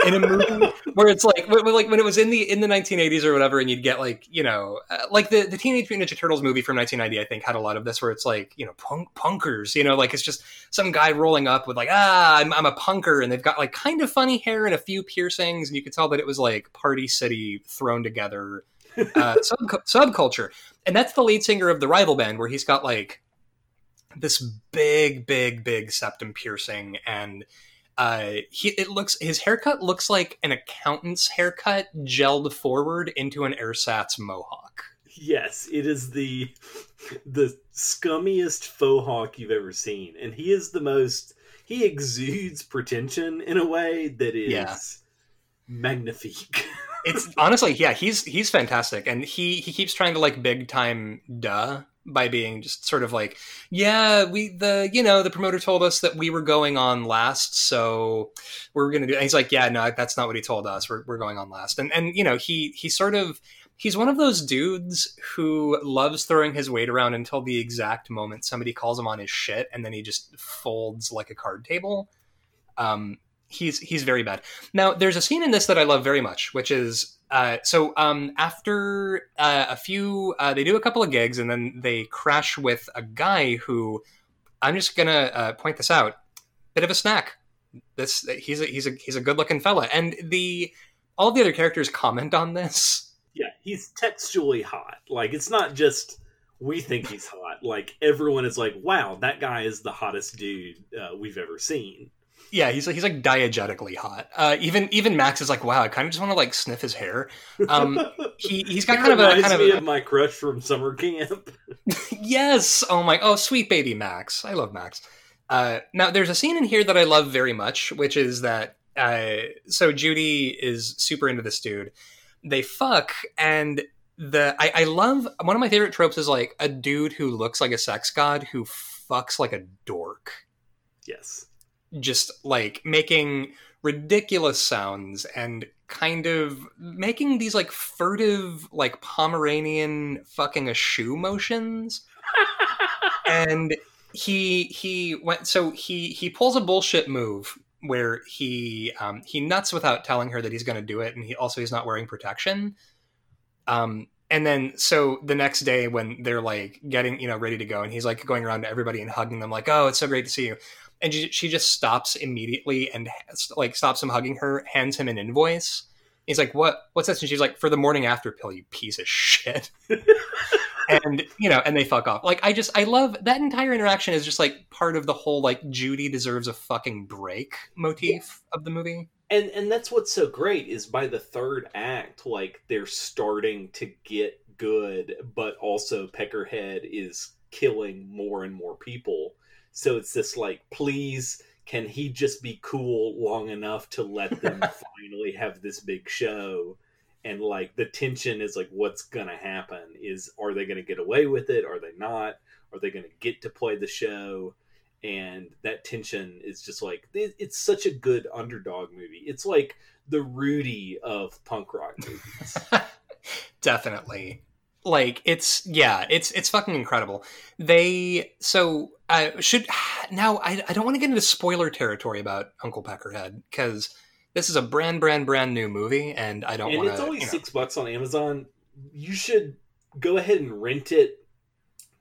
[0.07, 3.25] in a movie where it's like like when it was in the in the 1980s
[3.25, 6.17] or whatever, and you'd get like you know uh, like the the Teenage Mutant Ninja
[6.17, 7.25] Turtles movie from 1990.
[7.25, 9.75] I think had a lot of this where it's like you know punk punkers.
[9.75, 12.73] You know like it's just some guy rolling up with like ah I'm, I'm a
[12.73, 15.83] punker, and they've got like kind of funny hair and a few piercings, and you
[15.83, 18.65] could tell that it was like Party City thrown together
[19.15, 20.51] uh, sub subculture.
[20.85, 23.23] And that's the lead singer of the rival band, where he's got like
[24.21, 24.41] this
[24.73, 27.45] big, big, big septum piercing, and
[27.99, 33.55] uh, he it looks his haircut looks like an accountant's haircut gelled forward into an
[33.55, 34.83] ersatz mohawk.
[35.19, 36.51] Yes, it is the
[37.25, 41.33] the scummiest faux hawk you've ever seen, and he is the most.
[41.65, 44.77] He exudes pretension in a way that is Yeah.
[45.69, 46.65] magnifique.
[47.09, 51.21] It's honestly, yeah, he's he's fantastic, and he he keeps trying to like big time
[51.39, 53.37] duh by being just sort of like,
[53.71, 57.59] yeah, we the you know the promoter told us that we were going on last,
[57.59, 58.31] so
[58.75, 59.15] we're gonna do.
[59.15, 60.89] And he's like, yeah, no, that's not what he told us.
[60.89, 63.41] We're we're going on last, and and you know he he sort of
[63.77, 68.45] he's one of those dudes who loves throwing his weight around until the exact moment
[68.45, 72.09] somebody calls him on his shit, and then he just folds like a card table.
[72.79, 74.43] Um, he's he's very bad.
[74.73, 77.93] Now, there's a scene in this that I love very much, which is uh, so
[77.97, 82.05] um, after uh, a few, uh, they do a couple of gigs, and then they
[82.05, 84.03] crash with a guy who
[84.63, 86.17] I'm just gonna uh, point this out,
[86.75, 87.39] bit of a snack.
[87.97, 90.73] This he's a he's a he's a good looking fella, and the
[91.19, 93.15] all the other characters comment on this.
[93.35, 94.99] yeah, he's textually hot.
[95.09, 96.21] Like it's not just
[96.59, 97.63] we think he's hot.
[97.63, 102.11] Like everyone is like, "Wow, that guy is the hottest dude uh, we've ever seen."
[102.57, 104.31] Yeah, he's he's like diegetically hot.
[104.35, 106.81] Uh, even even Max is like, wow, I kind of just want to like sniff
[106.81, 107.29] his hair.
[107.69, 108.01] Um,
[108.39, 111.51] he he's got kind of a kind of a, of my crush from summer camp.
[112.11, 112.83] yes.
[112.89, 113.19] Oh my.
[113.21, 114.43] Oh, sweet baby Max.
[114.43, 115.03] I love Max.
[115.51, 118.77] Uh, now, there's a scene in here that I love very much, which is that
[118.97, 121.93] uh, so Judy is super into this dude.
[122.43, 123.83] They fuck, and
[124.17, 127.61] the I, I love one of my favorite tropes is like a dude who looks
[127.61, 130.33] like a sex god who fucks like a dork,
[131.07, 131.47] Yes.
[132.01, 140.69] Just like making ridiculous sounds and kind of making these like furtive like Pomeranian fucking
[140.69, 142.03] a shoe motions.
[143.29, 143.75] And
[144.13, 149.73] he he went so he he pulls a bullshit move where he um he nuts
[149.73, 152.07] without telling her that he's going to do it and he also he's not wearing
[152.07, 152.77] protection.
[153.67, 157.65] Um and then so the next day when they're like getting you know ready to
[157.65, 160.07] go and he's like going around to everybody and hugging them like oh it's so
[160.07, 160.57] great to see you
[161.03, 163.09] and she, she just stops immediately and
[163.57, 165.85] like stops him hugging her hands him an invoice.
[166.27, 167.23] He's like what what's this?
[167.23, 169.71] And she's like for the morning after pill you piece of shit.
[170.89, 172.23] And you know and they fuck off.
[172.23, 175.41] Like i just i love that entire interaction is just like part of the whole
[175.43, 179.09] like judy deserves a fucking break motif of the movie.
[179.31, 183.91] And and that's what's so great is by the third act like they're starting to
[184.05, 189.35] get good but also peckerhead is killing more and more people
[189.77, 194.61] so it's this like please can he just be cool long enough to let them
[194.97, 196.79] finally have this big show?
[197.25, 201.27] And like the tension is like what's gonna happen is are they gonna get away
[201.27, 201.67] with it?
[201.67, 202.37] Are they not?
[202.73, 204.55] Are they gonna get to play the show?
[205.05, 209.25] And that tension is just like it- it's such a good underdog movie.
[209.27, 209.77] It's like
[210.09, 212.57] the rudy of punk rock movies.
[213.61, 214.41] Definitely
[214.87, 217.25] like it's yeah it's it's fucking incredible.
[217.59, 219.67] They so i should
[220.11, 223.95] now i, I don't want to get into spoiler territory about uncle peckerhead because
[224.35, 227.27] this is a brand brand brand new movie and i don't want it's only you
[227.27, 228.47] know, six bucks on amazon.
[228.93, 229.57] You should
[230.01, 231.25] go ahead and rent it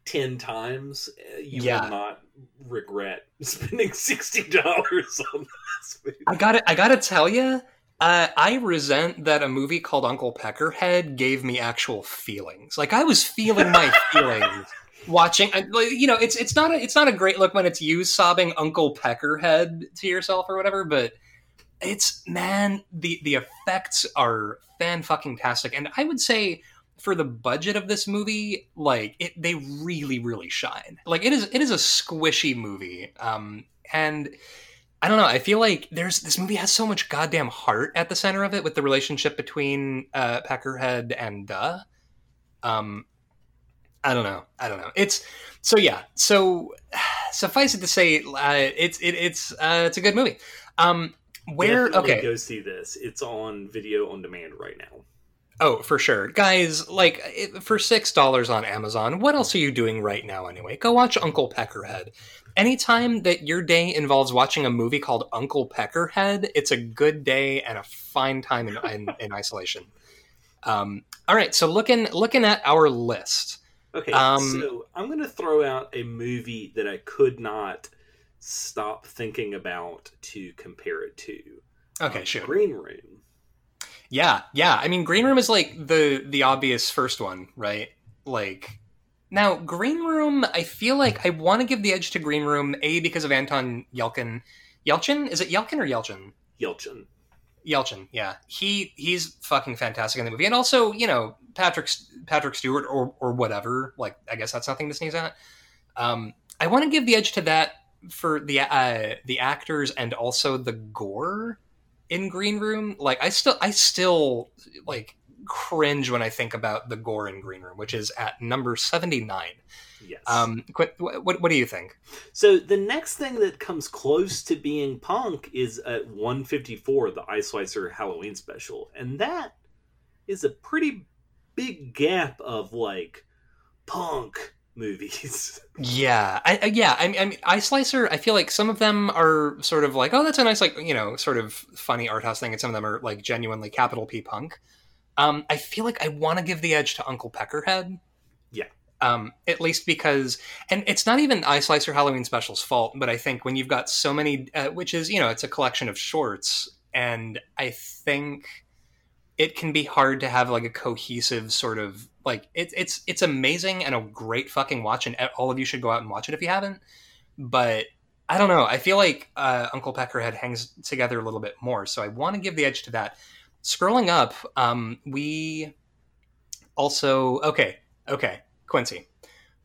[0.06, 1.10] 10 times.
[1.18, 1.84] Uh, you Yeah.
[1.84, 2.22] will not
[2.68, 4.56] regret spending $60
[5.34, 5.48] on
[5.80, 6.18] this movie.
[6.28, 7.62] I gotta, I gotta tell you,
[8.00, 12.78] uh, I resent that a movie called Uncle Peckerhead gave me actual feelings.
[12.78, 14.68] Like I was feeling my feelings
[15.08, 15.50] watching.
[15.54, 17.82] I- like, You know, it's it's not a it's not a great look when it's
[17.82, 20.84] you sobbing Uncle Peckerhead to yourself or whatever.
[20.84, 21.14] But
[21.82, 26.64] it's man, the the effects are fan fucking tastic, and I would say
[27.00, 30.98] for the budget of this movie, like it, they really, really shine.
[31.06, 34.30] Like it is, it is a squishy movie, um, and
[35.06, 35.26] I don't know.
[35.26, 38.56] I feel like there's this movie has so much goddamn heart at the center of
[38.56, 41.82] it with the relationship between uh, Peckerhead and Duh.
[42.64, 43.06] Um,
[44.04, 44.46] I don't know.
[44.58, 44.90] I don't know.
[44.96, 45.24] It's
[45.62, 46.02] so yeah.
[46.16, 46.74] So
[47.32, 50.38] suffice it to say, uh, it's it, it's uh, it's a good movie.
[50.80, 51.14] Um,
[51.54, 52.96] where Definitely okay, go see this.
[53.00, 55.04] It's on video on demand right now.
[55.62, 56.30] Oh, for sure.
[56.30, 60.76] Guys, like it, for $6 on Amazon, what else are you doing right now anyway?
[60.76, 62.10] Go watch Uncle Peckerhead.
[62.58, 67.62] Anytime that your day involves watching a movie called Uncle Peckerhead, it's a good day
[67.62, 69.84] and a fine time in, in, in isolation.
[70.64, 73.60] Um, all right, so looking looking at our list.
[73.94, 77.90] Okay, Um, so I'm going to throw out a movie that I could not
[78.40, 81.42] stop thinking about to compare it to.
[82.02, 82.46] Okay, Um, sure.
[82.46, 83.22] Green Room.
[84.10, 84.76] Yeah, yeah.
[84.82, 87.90] I mean, Green Room is like the the obvious first one, right?
[88.26, 88.80] Like
[89.32, 90.46] now, Green Room.
[90.54, 93.32] I feel like I want to give the edge to Green Room a because of
[93.32, 94.42] Anton Yelkin.
[94.88, 96.32] Yelchin is it Yelkin or Yelchin?
[96.62, 97.06] Yelchin.
[97.68, 101.90] Yelchin, yeah, he he's fucking fantastic in the movie, and also you know Patrick
[102.28, 103.96] Patrick Stewart or or whatever.
[103.98, 105.36] Like I guess that's nothing to sneeze at.
[105.98, 107.74] Um, I want to give the edge to that
[108.12, 111.60] for the uh, the actors and also the gore
[112.10, 112.96] in Green Room.
[113.00, 114.52] Like I still I still
[114.86, 118.76] like cringe when I think about the gore in Green Room, which is at number
[118.76, 119.54] seventy nine.
[120.08, 120.22] Yes.
[120.28, 121.98] Um, Qu- what what do you think?
[122.34, 127.50] so the next thing that comes close to being punk is at 154, the Ice
[127.50, 129.56] Slicer Halloween special, and that
[130.28, 131.08] is a pretty
[131.56, 133.26] big gap of like
[133.86, 135.60] punk movies.
[135.78, 138.08] Yeah, I, I yeah, I mean, I mean, Ice Slicer.
[138.10, 140.78] I feel like some of them are sort of like, oh, that's a nice, like
[140.80, 143.70] you know, sort of funny art house thing, and some of them are like genuinely
[143.70, 144.62] capital P punk.
[145.18, 148.00] Um, I feel like I want to give the edge to Uncle Peckerhead.
[148.52, 148.66] Yeah.
[149.02, 150.38] Um, at least because,
[150.70, 153.90] and it's not even Ice Slicer Halloween Special's fault, but I think when you've got
[153.90, 158.48] so many, uh, which is you know, it's a collection of shorts, and I think
[159.38, 163.22] it can be hard to have like a cohesive sort of like it's it's it's
[163.22, 166.30] amazing and a great fucking watch and all of you should go out and watch
[166.30, 166.80] it if you haven't
[167.38, 167.86] but
[168.30, 171.86] i don't know i feel like uh, uncle peckerhead hangs together a little bit more
[171.86, 173.18] so i want to give the edge to that
[173.66, 175.76] scrolling up um, we
[176.76, 179.08] also okay okay quincy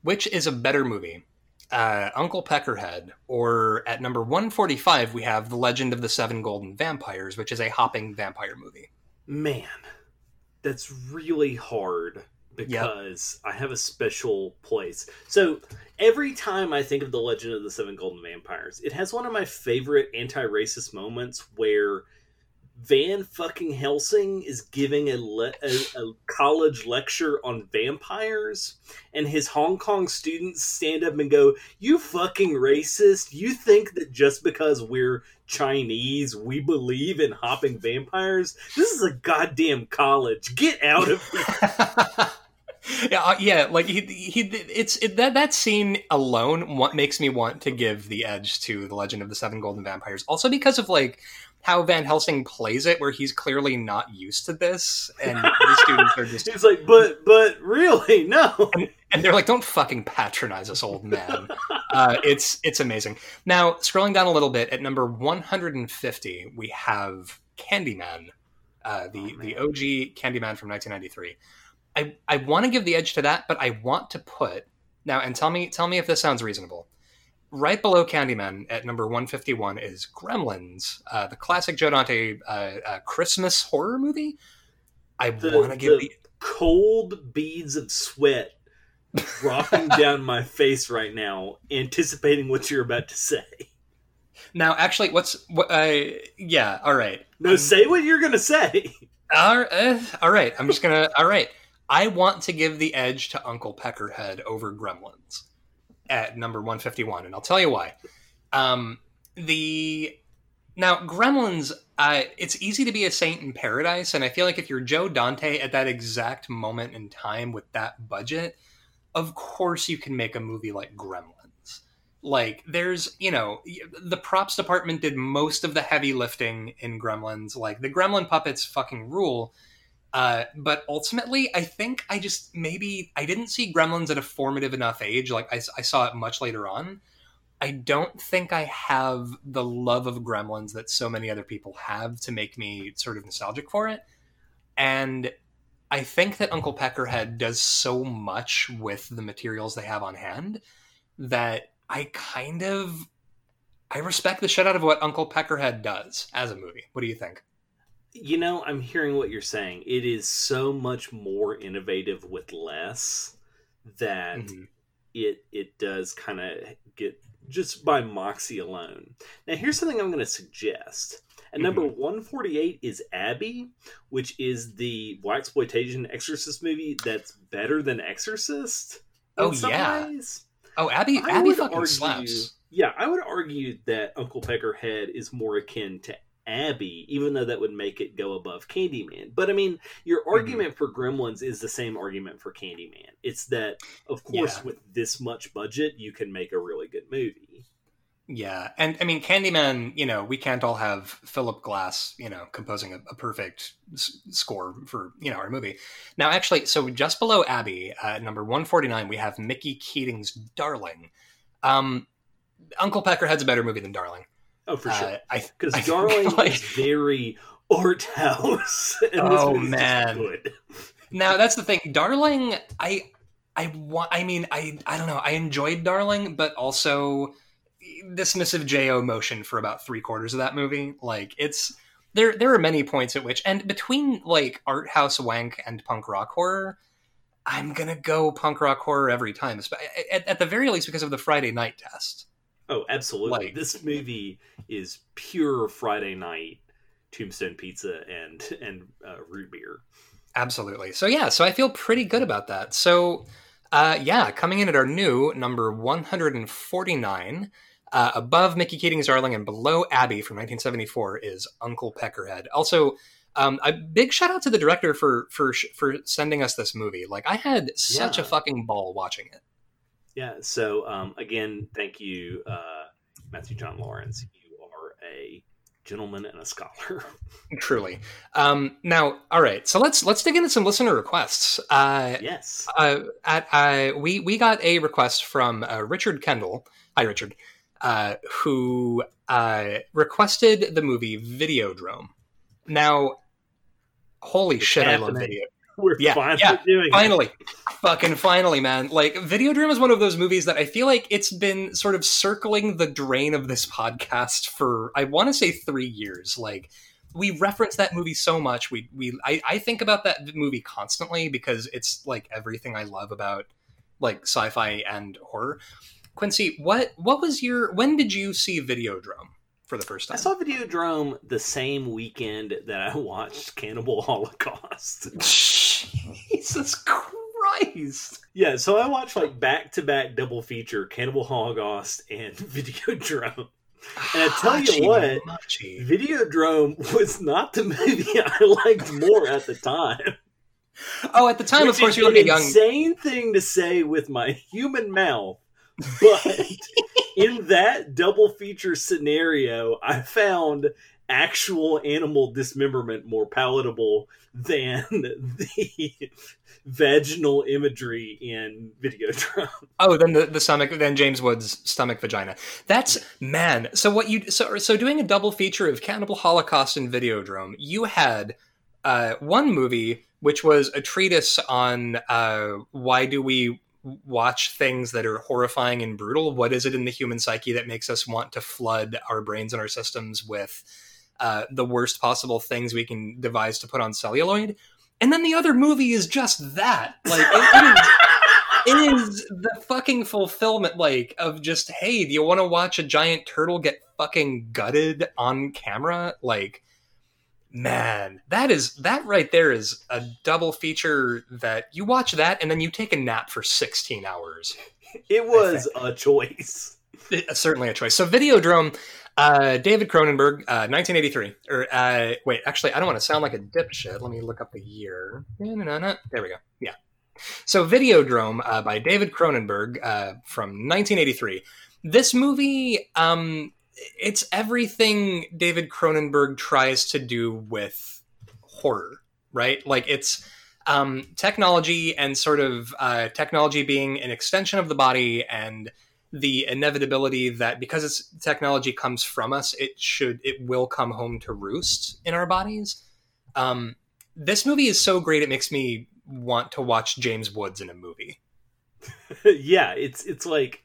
[0.02, 1.24] which is a better movie?
[1.70, 6.76] Uh, uncle peckerhead or at number 145 we have the legend of the seven golden
[6.76, 8.90] vampires which is a hopping vampire movie.
[9.28, 9.68] Man,
[10.62, 12.24] that's really hard
[12.56, 15.08] because I have a special place.
[15.28, 15.60] So
[16.00, 19.24] every time I think of the Legend of the Seven Golden Vampires, it has one
[19.24, 22.02] of my favorite anti-racist moments where
[22.84, 28.76] Van fucking Helsing is giving a, le- a, a college lecture on vampires,
[29.12, 33.34] and his Hong Kong students stand up and go, "You fucking racist!
[33.34, 38.56] You think that just because we're Chinese, we believe in hopping vampires?
[38.76, 40.54] This is a goddamn college.
[40.54, 42.30] Get out of here!"
[43.10, 47.28] yeah, uh, yeah, like he, he, it's it, that that scene alone what makes me
[47.28, 50.24] want to give the edge to the Legend of the Seven Golden Vampires.
[50.26, 51.20] Also because of like
[51.62, 56.12] how Van Helsing plays it, where he's clearly not used to this, and the students
[56.16, 58.70] are just He's like, "But, but really, no."
[59.12, 61.48] and they're like, "Don't fucking patronize us, old man."
[61.92, 63.18] uh, it's it's amazing.
[63.44, 68.28] Now, scrolling down a little bit, at number one hundred and fifty, we have Candyman,
[68.84, 69.56] uh, the Oh, the.
[69.56, 71.36] OG Candyman from nineteen ninety three.
[71.94, 74.66] I I want to give the edge to that, but I want to put
[75.04, 76.86] now and tell me tell me if this sounds reasonable.
[77.52, 82.50] Right below Candyman at number 151 is Gremlins, uh, the classic Joe Dante uh,
[82.86, 84.38] uh, Christmas horror movie.
[85.18, 88.52] I want to give the- Cold beads of sweat
[89.40, 93.44] dropping down my face right now, anticipating what you're about to say.
[94.54, 94.74] now.
[94.76, 95.70] Actually, what's what?
[95.70, 97.26] Uh, yeah, all right.
[97.40, 98.94] No, say what you're gonna say.
[99.34, 101.10] All, uh, all right, I'm just gonna.
[101.18, 101.48] All right,
[101.90, 105.42] I want to give the edge to Uncle Peckerhead over Gremlins
[106.10, 107.94] at number 151, and I'll tell you why.
[108.52, 108.98] Um,
[109.36, 110.16] the
[110.76, 114.58] now Gremlins, uh, it's easy to be a saint in paradise, and I feel like
[114.58, 118.56] if you're Joe Dante at that exact moment in time with that budget,
[119.14, 121.80] of course you can make a movie like Gremlins.
[122.22, 123.60] Like there's, you know,
[124.02, 127.56] the props department did most of the heavy lifting in Gremlins.
[127.56, 129.54] Like the Gremlin puppets fucking rule.
[130.12, 134.74] Uh, but ultimately, I think I just maybe I didn't see Gremlins at a formative
[134.74, 135.30] enough age.
[135.30, 137.00] Like I, I saw it much later on.
[137.60, 142.18] I don't think I have the love of Gremlins that so many other people have
[142.20, 144.00] to make me sort of nostalgic for it.
[144.76, 145.30] And
[145.90, 150.62] I think that Uncle Peckerhead does so much with the materials they have on hand
[151.18, 153.06] that I kind of
[153.90, 156.84] I respect the shit out of what Uncle Peckerhead does as a movie.
[156.92, 157.42] What do you think?
[158.12, 159.84] You know, I'm hearing what you're saying.
[159.86, 163.36] It is so much more innovative with less
[163.98, 164.68] that Mhm.
[165.14, 166.58] it it does kind of
[166.96, 169.14] get just by moxie alone.
[169.46, 171.22] Now, here's something I'm going to suggest.
[171.52, 173.70] And number 148 is Abby,
[174.10, 179.00] which is the black exploitation Exorcist movie that's better than Exorcist.
[179.36, 180.06] Oh, yeah.
[180.06, 180.46] ways.
[180.76, 182.54] Oh, Abby I Abby fucking argue- slaps.
[182.70, 187.60] Yeah, I would argue that Uncle Peckerhead is more akin to Abby, even though that
[187.60, 189.32] would make it go above Candyman.
[189.34, 190.30] But I mean, your Mm-hmm.
[190.34, 193.10] argument for Gremlins is the same argument for Candyman.
[193.22, 193.76] It's that,
[194.08, 194.62] of course, Yeah.
[194.64, 197.64] with this much budget, you can make a really good movie.
[198.32, 199.92] Yeah, and I mean, Candyman.
[199.96, 202.14] You know, we can't all have Philip Glass.
[202.16, 205.78] You know, composing a, a perfect s- score for you know our movie.
[206.16, 210.30] Now, actually, so just below Abby, uh, number one forty nine, we have Mickey Keating's
[210.30, 211.10] Darling.
[211.64, 212.06] Um,
[212.78, 214.26] Uncle Peckerhead's a better movie than Darling.
[214.70, 215.18] Oh, for sure.
[215.30, 217.36] Uh, Because I Darling like- is very
[217.70, 218.96] art house.
[219.12, 220.36] and Oh, man.
[221.10, 221.80] Now that's the thing.
[221.92, 223.10] Darling, I,
[223.56, 224.10] I want.
[224.12, 225.20] I mean, I, I don't know.
[225.22, 227.34] I enjoyed Darling, but also
[228.12, 230.94] dismissive Jo motion for about three quarters of that movie.
[231.02, 231.74] Like it's
[232.14, 232.32] there.
[232.36, 236.30] There are many points at which, and between like art house wank and punk rock
[236.30, 236.78] horror,
[237.44, 239.60] I'm gonna go punk rock horror every time.
[240.12, 242.26] At, at the very least, because of the Friday night test.
[242.70, 243.46] Oh, absolutely.
[243.46, 246.60] Like- this movie is pure Friday night
[247.12, 249.80] tombstone pizza and and uh, root beer.
[250.36, 250.92] Absolutely.
[250.92, 252.72] So yeah, so I feel pretty good about that.
[252.72, 253.26] So
[253.72, 257.50] uh, yeah, coming in at our new number 149,
[257.92, 262.46] uh, above Mickey Keating's Darling and below Abby from 1974 is Uncle Peckerhead.
[262.54, 262.96] Also,
[263.36, 267.06] um, a big shout out to the director for for for sending us this movie.
[267.08, 269.40] Like I had such a fucking ball watching it.
[270.20, 270.34] Yeah.
[270.42, 272.84] So um, again, thank you, uh,
[273.32, 274.26] Matthew John Lawrence.
[274.34, 275.42] You are a
[275.86, 277.02] gentleman and a scholar.
[277.58, 278.00] Truly.
[278.34, 279.66] Um, now, all right.
[279.66, 281.58] So let's let's dig into some listener requests.
[281.70, 282.68] Uh, yes.
[282.76, 286.66] uh, at uh, we we got a request from uh, Richard Kendall.
[286.98, 287.34] Hi, Richard,
[287.80, 292.08] uh, who uh, requested the movie Videodrome.
[292.66, 293.20] Now,
[294.20, 295.46] holy It's shit, I love video.
[295.80, 296.92] We're yeah, finally yeah, doing it.
[296.92, 297.30] Finally,
[297.80, 298.88] fucking finally, man!
[298.88, 302.04] Like Videodrome is one of those movies that I feel like it's been sort of
[302.04, 306.36] circling the drain of this podcast for I want to say three years.
[306.38, 306.70] Like
[307.14, 308.70] we reference that movie so much.
[308.70, 313.12] We we I, I think about that movie constantly because it's like everything I love
[313.12, 313.46] about
[314.00, 315.60] like sci-fi and horror.
[316.14, 319.30] Quincy, what what was your when did you see Videodrome
[319.66, 320.14] for the first time?
[320.14, 320.22] I time?
[320.22, 325.08] saw Videodrome the same weekend that I watched Cannibal Holocaust.
[326.30, 328.20] Jesus Christ!
[328.34, 333.48] Yeah, so I watched like back to back double feature Cannibal Holocaust and Videodrome.
[334.14, 335.80] And I tell you Hachi what, machi.
[335.84, 340.16] Videodrome was not the movie I liked more at the time.
[341.14, 342.42] Oh, at the time, Which of course, is you're an looking young.
[342.42, 345.38] insane thing to say with my human mouth,
[346.00, 346.26] but
[347.16, 350.70] in that double feature scenario, I found
[351.10, 355.92] actual animal dismemberment more palatable than the
[356.64, 359.48] vaginal imagery in Videodrome.
[359.80, 362.36] Oh, then the, the stomach, then James Woods' stomach vagina.
[362.66, 363.68] That's man.
[363.74, 367.84] So what you so so doing a double feature of Cannibal Holocaust and Videodrome, you
[367.84, 368.36] had
[368.84, 373.58] uh, one movie which was a treatise on uh, why do we
[374.04, 376.34] watch things that are horrifying and brutal.
[376.34, 379.52] What is it in the human psyche that makes us want to flood our brains
[379.52, 380.62] and our systems with
[381.20, 384.56] uh, the worst possible things we can devise to put on celluloid?
[385.00, 386.96] And then the other movie is just that.
[387.06, 387.86] Like it-
[388.66, 392.46] it is it is the fucking fulfillment like of just hey do you want to
[392.46, 396.62] watch a giant turtle get fucking gutted on camera like
[397.52, 402.50] man that is that right there is a double feature that you watch that and
[402.50, 404.56] then you take a nap for 16 hours
[405.08, 406.76] It was a choice.
[407.10, 408.76] It- certainly a choice so videodrome
[409.20, 411.34] uh, David Cronenberg, uh, 1983.
[411.50, 414.00] Or uh, wait, actually, I don't want to sound like a dipshit.
[414.00, 415.26] Let me look up the year.
[416.10, 416.36] There we go.
[416.58, 416.72] Yeah.
[417.44, 421.42] So, Videodrome uh, by David Cronenberg uh, from 1983.
[421.84, 423.52] This movie, um,
[423.98, 428.02] it's everything David Cronenberg tries to do with
[428.40, 429.02] horror,
[429.34, 429.66] right?
[429.66, 430.26] Like it's
[430.66, 435.70] um, technology and sort of uh, technology being an extension of the body and
[436.12, 441.20] the inevitability that because its technology comes from us, it should it will come home
[441.20, 442.82] to roost in our bodies.
[443.34, 443.76] Um,
[444.16, 447.74] this movie is so great; it makes me want to watch James Woods in a
[447.74, 448.20] movie.
[449.24, 450.62] yeah, it's it's like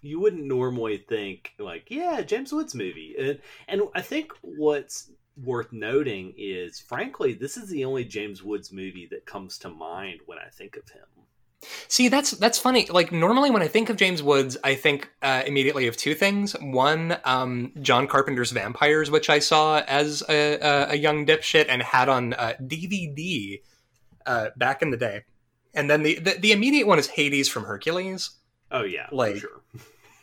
[0.00, 3.14] you wouldn't normally think like, yeah, James Woods movie.
[3.18, 5.10] And and I think what's
[5.42, 10.20] worth noting is frankly, this is the only James Woods movie that comes to mind
[10.26, 11.17] when I think of him.
[11.88, 12.86] See, that's that's funny.
[12.86, 16.52] Like normally, when I think of James Woods, I think uh, immediately of two things.
[16.60, 21.82] One, um, John Carpenter's Vampires, which I saw as a, a, a young dipshit and
[21.82, 23.60] had on uh, DVD
[24.24, 25.24] uh, back in the day.
[25.74, 28.30] And then the, the, the immediate one is Hades from Hercules.
[28.70, 29.62] Oh yeah, like sure.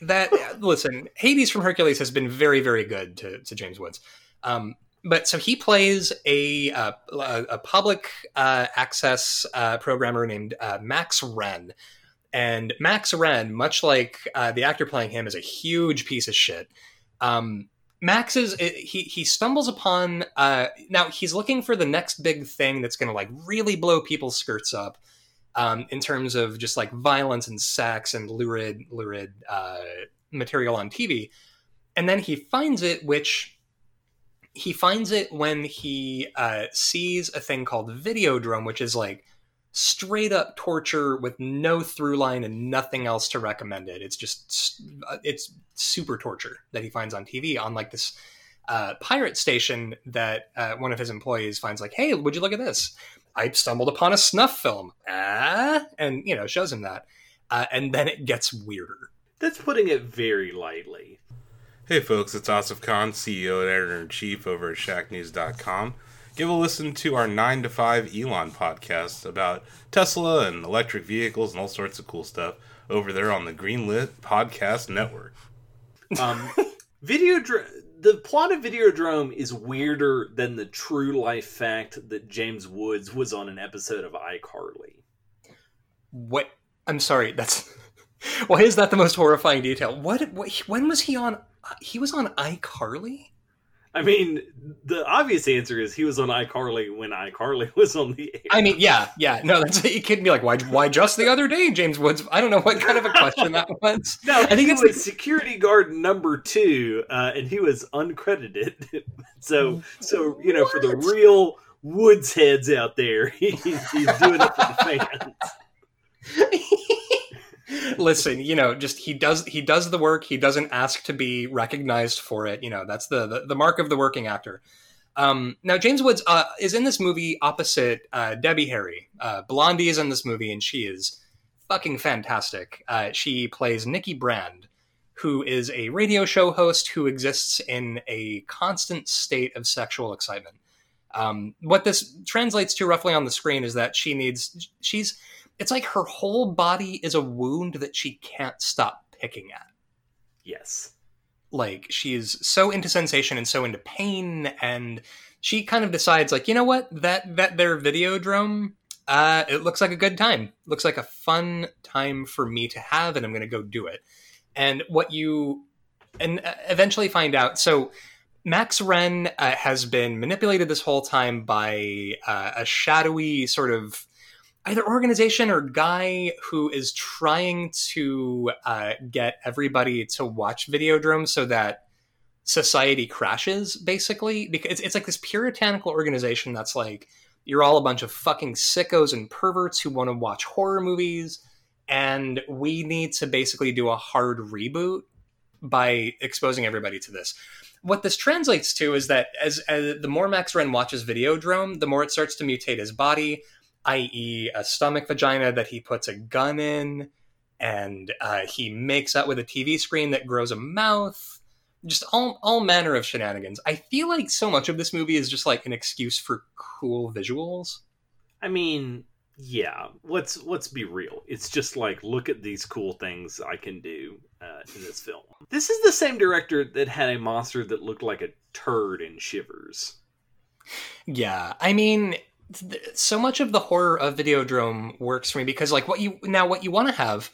[0.01, 0.61] that.
[0.61, 3.99] listen, Hades from Hercules has been very very good to to James Woods.
[4.43, 4.75] Um,
[5.05, 11.21] but so he plays a uh, a public uh, access uh, programmer named uh, Max
[11.21, 11.71] Renn,
[12.33, 16.35] and Max Renn, much like uh, the actor playing him, is a huge piece of
[16.35, 16.67] shit.
[17.21, 17.69] Um,
[18.01, 22.81] Max is he he stumbles upon uh, now he's looking for the next big thing
[22.81, 24.97] that's going to like really blow people's skirts up.
[25.57, 29.31] Um, in terms of just like violence and sex and lurid, lurid
[30.29, 31.29] material on TV,
[31.95, 33.54] and then he finds it, which
[34.55, 39.25] he finds it when he uh, sees a thing called Videodrome, which is like
[39.73, 44.01] straight up torture with no through line and nothing else to recommend it.
[44.01, 48.17] It's just uh, it's super torture that he finds on TV on like this
[48.69, 52.53] uh, pirate station that uh, one of his employees finds like, hey, would you look
[52.53, 52.95] at this?
[53.35, 57.05] I stumbled upon a snuff film, ah, and you know shows him that,
[57.51, 59.11] uh, and then it gets weirder.
[59.39, 61.14] That's putting it very lightly.
[61.87, 65.93] Hey folks, it's Asif Khan, CEO and editor in chief over at ShackNews.com.
[66.35, 71.51] Give a listen to our 9 to 5 Elon podcast about Tesla and electric vehicles
[71.51, 72.55] and all sorts of cool stuff
[72.89, 75.35] over there on the Greenlit Podcast Network.
[76.19, 76.49] Um,
[77.05, 77.67] Videodrome.
[77.99, 83.31] The plot of Videodrome is weirder than the true life fact that James Woods was
[83.31, 85.03] on an episode of iCarly.
[86.09, 86.49] What?
[86.87, 87.31] I'm sorry.
[87.33, 87.71] That's
[88.47, 89.95] why is that the most horrifying detail?
[89.95, 90.31] What?
[90.31, 91.37] what when was he on
[91.81, 93.27] he was on iCarly.
[93.95, 94.41] I mean,
[94.83, 98.41] the obvious answer is he was on iCarly when iCarly was on the air.
[98.51, 99.39] I mean, yeah, yeah.
[99.45, 100.57] No, that's you could be like, why?
[100.57, 102.21] Why just the other day, James Woods?
[102.29, 104.19] I don't know what kind of a question that was.
[104.25, 109.03] no, I think it's was security guard number two, uh, and he was uncredited.
[109.39, 110.71] so, so you know, what?
[110.73, 115.33] for the real Woods heads out there, he, he's doing it for the fans.
[117.97, 120.23] Listen you know just he does he does the work.
[120.23, 122.63] He doesn't ask to be recognized for it.
[122.63, 124.61] You know that's the the, the mark of the working actor.
[125.17, 129.09] Um, now james woods uh, is in this movie opposite uh, debbie harry.
[129.19, 131.21] Uh, blondie is in this movie and she is
[131.69, 132.83] fucking fantastic.
[132.87, 134.67] Uh, she plays nikki brand
[135.15, 140.57] who is a radio show host who exists in a constant state of sexual excitement.
[141.13, 145.17] Um, what this translates to roughly on the screen is that she needs she's
[145.59, 149.67] it's like her whole body is a wound that she can't stop picking at.
[150.43, 150.91] Yes.
[151.51, 155.01] Like she's so into sensation and so into pain and
[155.41, 156.89] she kind of decides like, you know what?
[156.91, 158.73] That that their videodrome
[159.07, 160.51] uh it looks like a good time.
[160.65, 163.87] Looks like a fun time for me to have and I'm going to go do
[163.87, 164.01] it.
[164.55, 165.65] And what you
[166.19, 167.91] and uh, eventually find out so
[168.47, 174.05] Max Renn uh, has been manipulated this whole time by uh, a shadowy sort of
[174.65, 181.45] either organization or guy who is trying to uh, get everybody to watch Videodrome so
[181.45, 181.83] that
[182.43, 184.47] society crashes, basically.
[184.47, 187.07] Because it's, it's like this puritanical organization that's like,
[187.45, 191.39] you're all a bunch of fucking sickos and perverts who want to watch horror movies,
[191.87, 195.01] and we need to basically do a hard reboot
[195.61, 197.35] by exposing everybody to this.
[197.83, 201.85] What this translates to is that as, as the more Max Renn watches Videodrome, the
[201.85, 203.43] more it starts to mutate his body,
[203.85, 207.09] i.e., a stomach vagina that he puts a gun in,
[207.59, 211.39] and uh, he makes out with a TV screen that grows a mouth.
[211.85, 213.59] Just all all manner of shenanigans.
[213.65, 217.13] I feel like so much of this movie is just like an excuse for cool
[217.13, 217.79] visuals.
[218.41, 219.03] I mean,
[219.37, 219.87] yeah.
[220.03, 221.23] Let's let's be real.
[221.27, 225.23] It's just like look at these cool things I can do uh, in this film.
[225.49, 229.19] This is the same director that had a monster that looked like a turd in
[229.19, 229.95] Shivers.
[231.05, 232.15] Yeah, I mean,
[232.93, 236.47] so much of the horror of Videodrome works for me because like what you now
[236.47, 237.29] what you want to have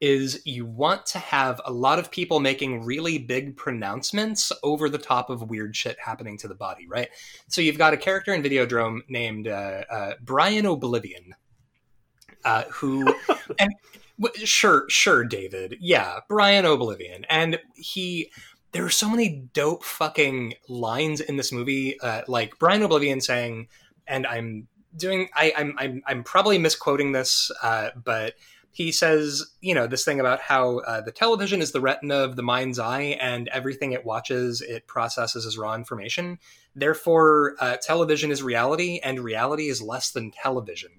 [0.00, 4.98] is you want to have a lot of people making really big pronouncements over the
[4.98, 7.10] top of weird shit happening to the body, right?
[7.48, 11.34] So you've got a character in Videodrome named uh, uh, Brian Oblivion,
[12.46, 13.14] uh, who
[13.58, 13.70] and
[14.20, 15.76] W- Sure, sure, David.
[15.80, 18.30] Yeah, Brian Oblivion, and he.
[18.72, 23.66] There are so many dope fucking lines in this movie, uh, like Brian Oblivion saying,
[24.10, 28.34] and I'm doing, I, I'm, I'm, I'm probably misquoting this, uh, but
[28.72, 32.36] he says, you know, this thing about how uh, the television is the retina of
[32.36, 36.38] the mind's eye, and everything it watches, it processes as raw information.
[36.76, 40.90] Therefore, uh, television is reality, and reality is less than television.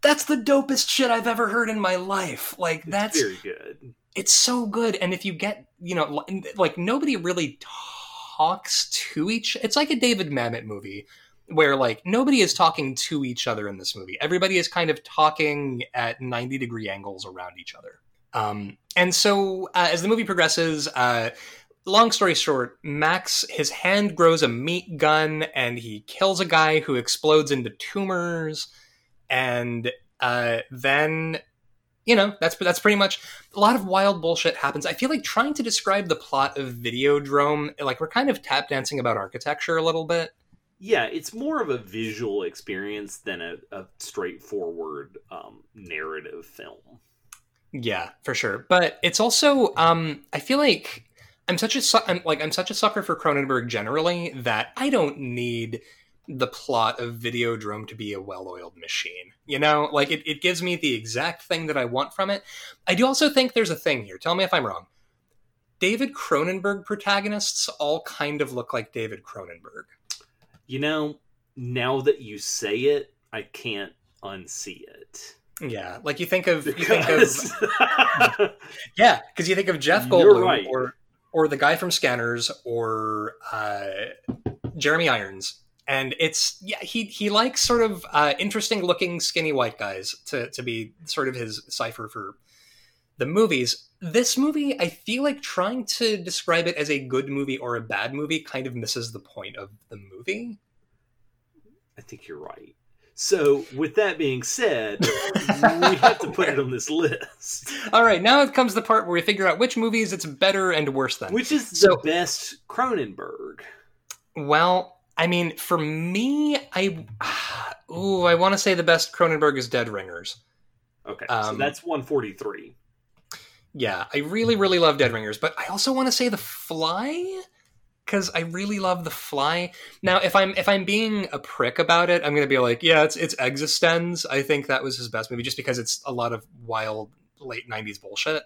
[0.00, 2.58] That's the dopest shit I've ever heard in my life.
[2.58, 3.94] Like It's that's very good.
[4.14, 6.24] it's so good and if you get you know
[6.56, 7.58] like nobody really
[8.36, 11.06] talks to each it's like a david mamet movie
[11.48, 15.02] where like nobody is talking to each other in this movie everybody is kind of
[15.04, 18.00] talking at 90 degree angles around each other
[18.34, 21.30] um, and so uh, as the movie progresses uh,
[21.86, 26.80] long story short max his hand grows a meat gun and he kills a guy
[26.80, 28.68] who explodes into tumors
[29.30, 29.90] and
[30.20, 31.38] uh, then
[32.08, 33.20] you know that's that's pretty much
[33.54, 34.86] a lot of wild bullshit happens.
[34.86, 38.68] I feel like trying to describe the plot of Videodrome, like we're kind of tap
[38.68, 40.30] dancing about architecture a little bit.
[40.78, 47.00] Yeah, it's more of a visual experience than a, a straightforward um, narrative film.
[47.72, 48.64] Yeah, for sure.
[48.68, 51.04] But it's also, um, I feel like
[51.48, 54.90] I'm such a su- I'm, like I'm such a sucker for Cronenberg generally that I
[54.90, 55.80] don't need
[56.28, 59.32] the plot of Videodrome to be a well-oiled machine.
[59.46, 62.44] You know, like it, it gives me the exact thing that I want from it.
[62.86, 64.18] I do also think there's a thing here.
[64.18, 64.86] Tell me if I'm wrong.
[65.80, 69.84] David Cronenberg protagonists all kind of look like David Cronenberg.
[70.68, 71.18] You know,
[71.56, 73.92] now that you say it, I can't
[74.22, 75.34] unsee it.
[75.60, 78.52] Yeah, like you think of you think of
[78.96, 80.66] yeah, because you think of Jeff Goldblum right.
[80.68, 80.94] or
[81.32, 83.88] or the guy from Scanners or uh,
[84.76, 89.78] Jeremy Irons, and it's yeah he he likes sort of uh, interesting looking skinny white
[89.78, 92.36] guys to to be sort of his cipher for
[93.16, 93.87] the movies.
[94.00, 97.80] This movie, I feel like trying to describe it as a good movie or a
[97.80, 100.58] bad movie kind of misses the point of the movie.
[101.96, 102.74] I think you're right.
[103.16, 105.00] So, with that being said,
[105.34, 109.06] we have to put it on this list, All right, now it comes the part
[109.06, 111.32] where we figure out which movies it's better and worse than.
[111.32, 113.62] which is So- the best Cronenberg.
[114.36, 117.04] Well, I mean, for me, I
[117.90, 120.36] ooh, I want to say the best Cronenberg is Dead Ringers.
[121.04, 122.76] Okay, so Um, that's 143.
[123.78, 127.42] Yeah, I really, really love Dead Ringers, but I also want to say The Fly
[128.04, 129.72] because I really love The Fly.
[130.02, 132.82] Now, if I'm if I'm being a prick about it, I'm going to be like,
[132.82, 134.26] yeah, it's it's Existenz.
[134.28, 137.10] I think that was his best movie, just because it's a lot of wild
[137.40, 138.42] late '90s bullshit.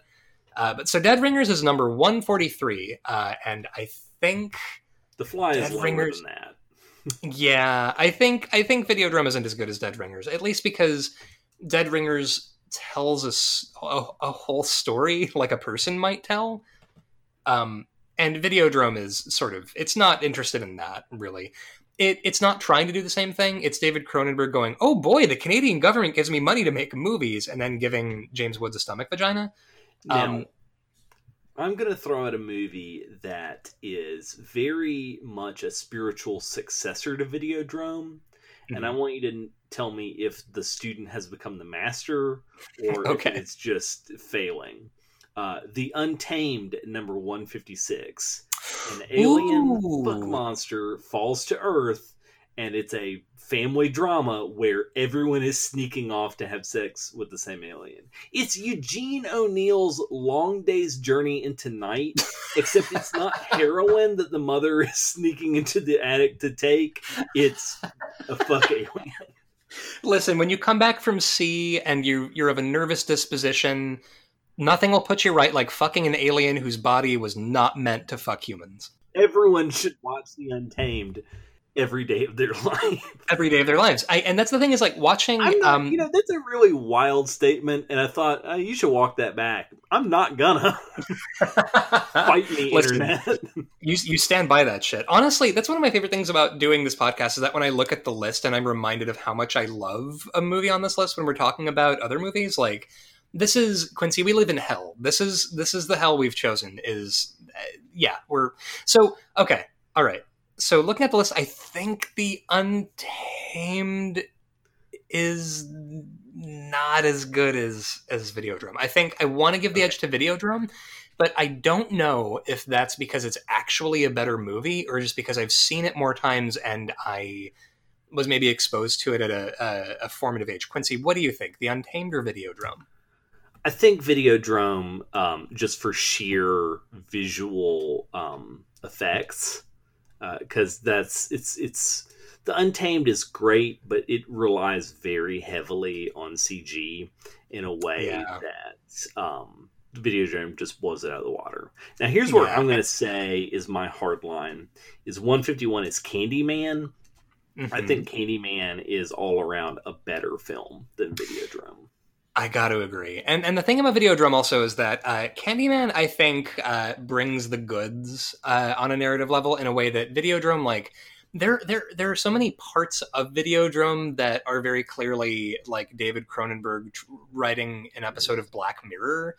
[0.57, 3.89] Uh, but so Dead Ringers is number 143, uh, and I
[4.20, 4.55] think
[5.16, 6.49] The Fly is Dead lower Ringers- than that.
[7.22, 11.16] Yeah, I think I think Videodrome isn't as good as Dead Ringers, at least because
[11.66, 16.62] Dead Ringers tells us a, a whole story like a person might tell.
[17.47, 17.87] Um,
[18.18, 21.53] and Videodrome is sort of it's not interested in that really.
[21.99, 23.62] It, it's not trying to do the same thing.
[23.62, 27.49] It's David Cronenberg going, "Oh boy, the Canadian government gives me money to make movies,"
[27.49, 29.53] and then giving James Woods a stomach vagina.
[30.05, 30.47] Now, Um,
[31.57, 37.25] I'm going to throw out a movie that is very much a spiritual successor to
[37.27, 38.20] Videodrome.
[38.75, 38.97] And I Mm-hmm.
[38.97, 42.43] want you to tell me if the student has become the master
[42.85, 43.31] or Okay.
[43.31, 44.91] if it's just failing.
[45.35, 48.45] Uh, the Untamed, number 156.
[48.93, 50.05] An alien Ooh.
[50.05, 52.14] fuck monster falls to Earth,
[52.59, 57.39] and it's a family drama where everyone is sneaking off to have sex with the
[57.39, 58.05] same alien.
[58.33, 62.20] It's Eugene O'Neill's Long Day's Journey into Night,
[62.57, 67.03] except it's not heroin that the mother is sneaking into the attic to take.
[67.35, 67.81] It's
[68.29, 68.89] a fuck alien.
[70.03, 74.01] Listen, when you come back from sea and you you're of a nervous disposition,
[74.59, 78.18] nothing will put you right like fucking an alien whose body was not meant to
[78.18, 78.91] fuck humans.
[79.14, 81.23] Everyone should watch The Untamed
[81.77, 83.05] every day of their life.
[83.31, 84.05] every day of their lives.
[84.09, 85.39] I, and that's the thing is like watching.
[85.39, 88.91] Not, um, you know, that's a really wild statement, and I thought uh, you should
[88.91, 89.70] walk that back.
[89.91, 90.79] I'm not gonna
[92.12, 93.41] fight me, Listen, internet.
[93.81, 95.05] you you stand by that shit.
[95.09, 97.68] Honestly, that's one of my favorite things about doing this podcast is that when I
[97.70, 100.83] look at the list and I'm reminded of how much I love a movie on
[100.83, 102.89] this list when we're talking about other movies, like
[103.35, 104.23] this is Quincy.
[104.23, 104.95] We live in hell.
[104.99, 106.79] This is this is the hell we've chosen.
[106.85, 108.51] Is uh, yeah, we're
[108.85, 109.64] so okay.
[109.95, 110.23] All right.
[110.63, 114.23] So looking at the list, I think the Untamed
[115.11, 115.67] is
[116.35, 118.75] not as good as as Videodrome.
[118.79, 120.71] I think I want to give the edge to Videodrome,
[121.19, 125.37] but I don't know if that's because it's actually a better movie or just because
[125.37, 127.51] I've seen it more times and I
[128.13, 130.69] was maybe exposed to it at a, a, a formative age.
[130.69, 131.59] Quincy, what do you think?
[131.59, 132.87] The Untamed or Videodrome?
[133.65, 136.79] I think Videodrome, um, just for sheer
[137.11, 139.65] visual um, effects,
[140.41, 142.09] because uh, that's it's it's
[142.45, 147.09] the Untamed is great, but it relies very heavily on CG
[147.51, 148.41] in a way Yeah.
[148.41, 151.70] that um, Videodrome just blows it out of the water.
[152.01, 152.57] Now, here's where Yeah.
[152.59, 154.68] I'm going to say is my hard line:
[155.05, 156.93] is 151 is Candyman.
[157.59, 157.87] I Mhm.
[157.87, 161.89] think Candyman is all around a better film than video Videodrome.
[162.35, 163.22] I got to agree.
[163.26, 167.51] And and the thing about Videodrome also is that uh, Candyman, I think, uh, brings
[167.51, 170.93] the goods uh, on a narrative level in a way that Videodrome, like,
[171.35, 176.26] there there there are so many parts of Videodrome that are very clearly like David
[176.26, 176.95] Cronenberg
[177.33, 179.37] writing an episode of Black Mirror,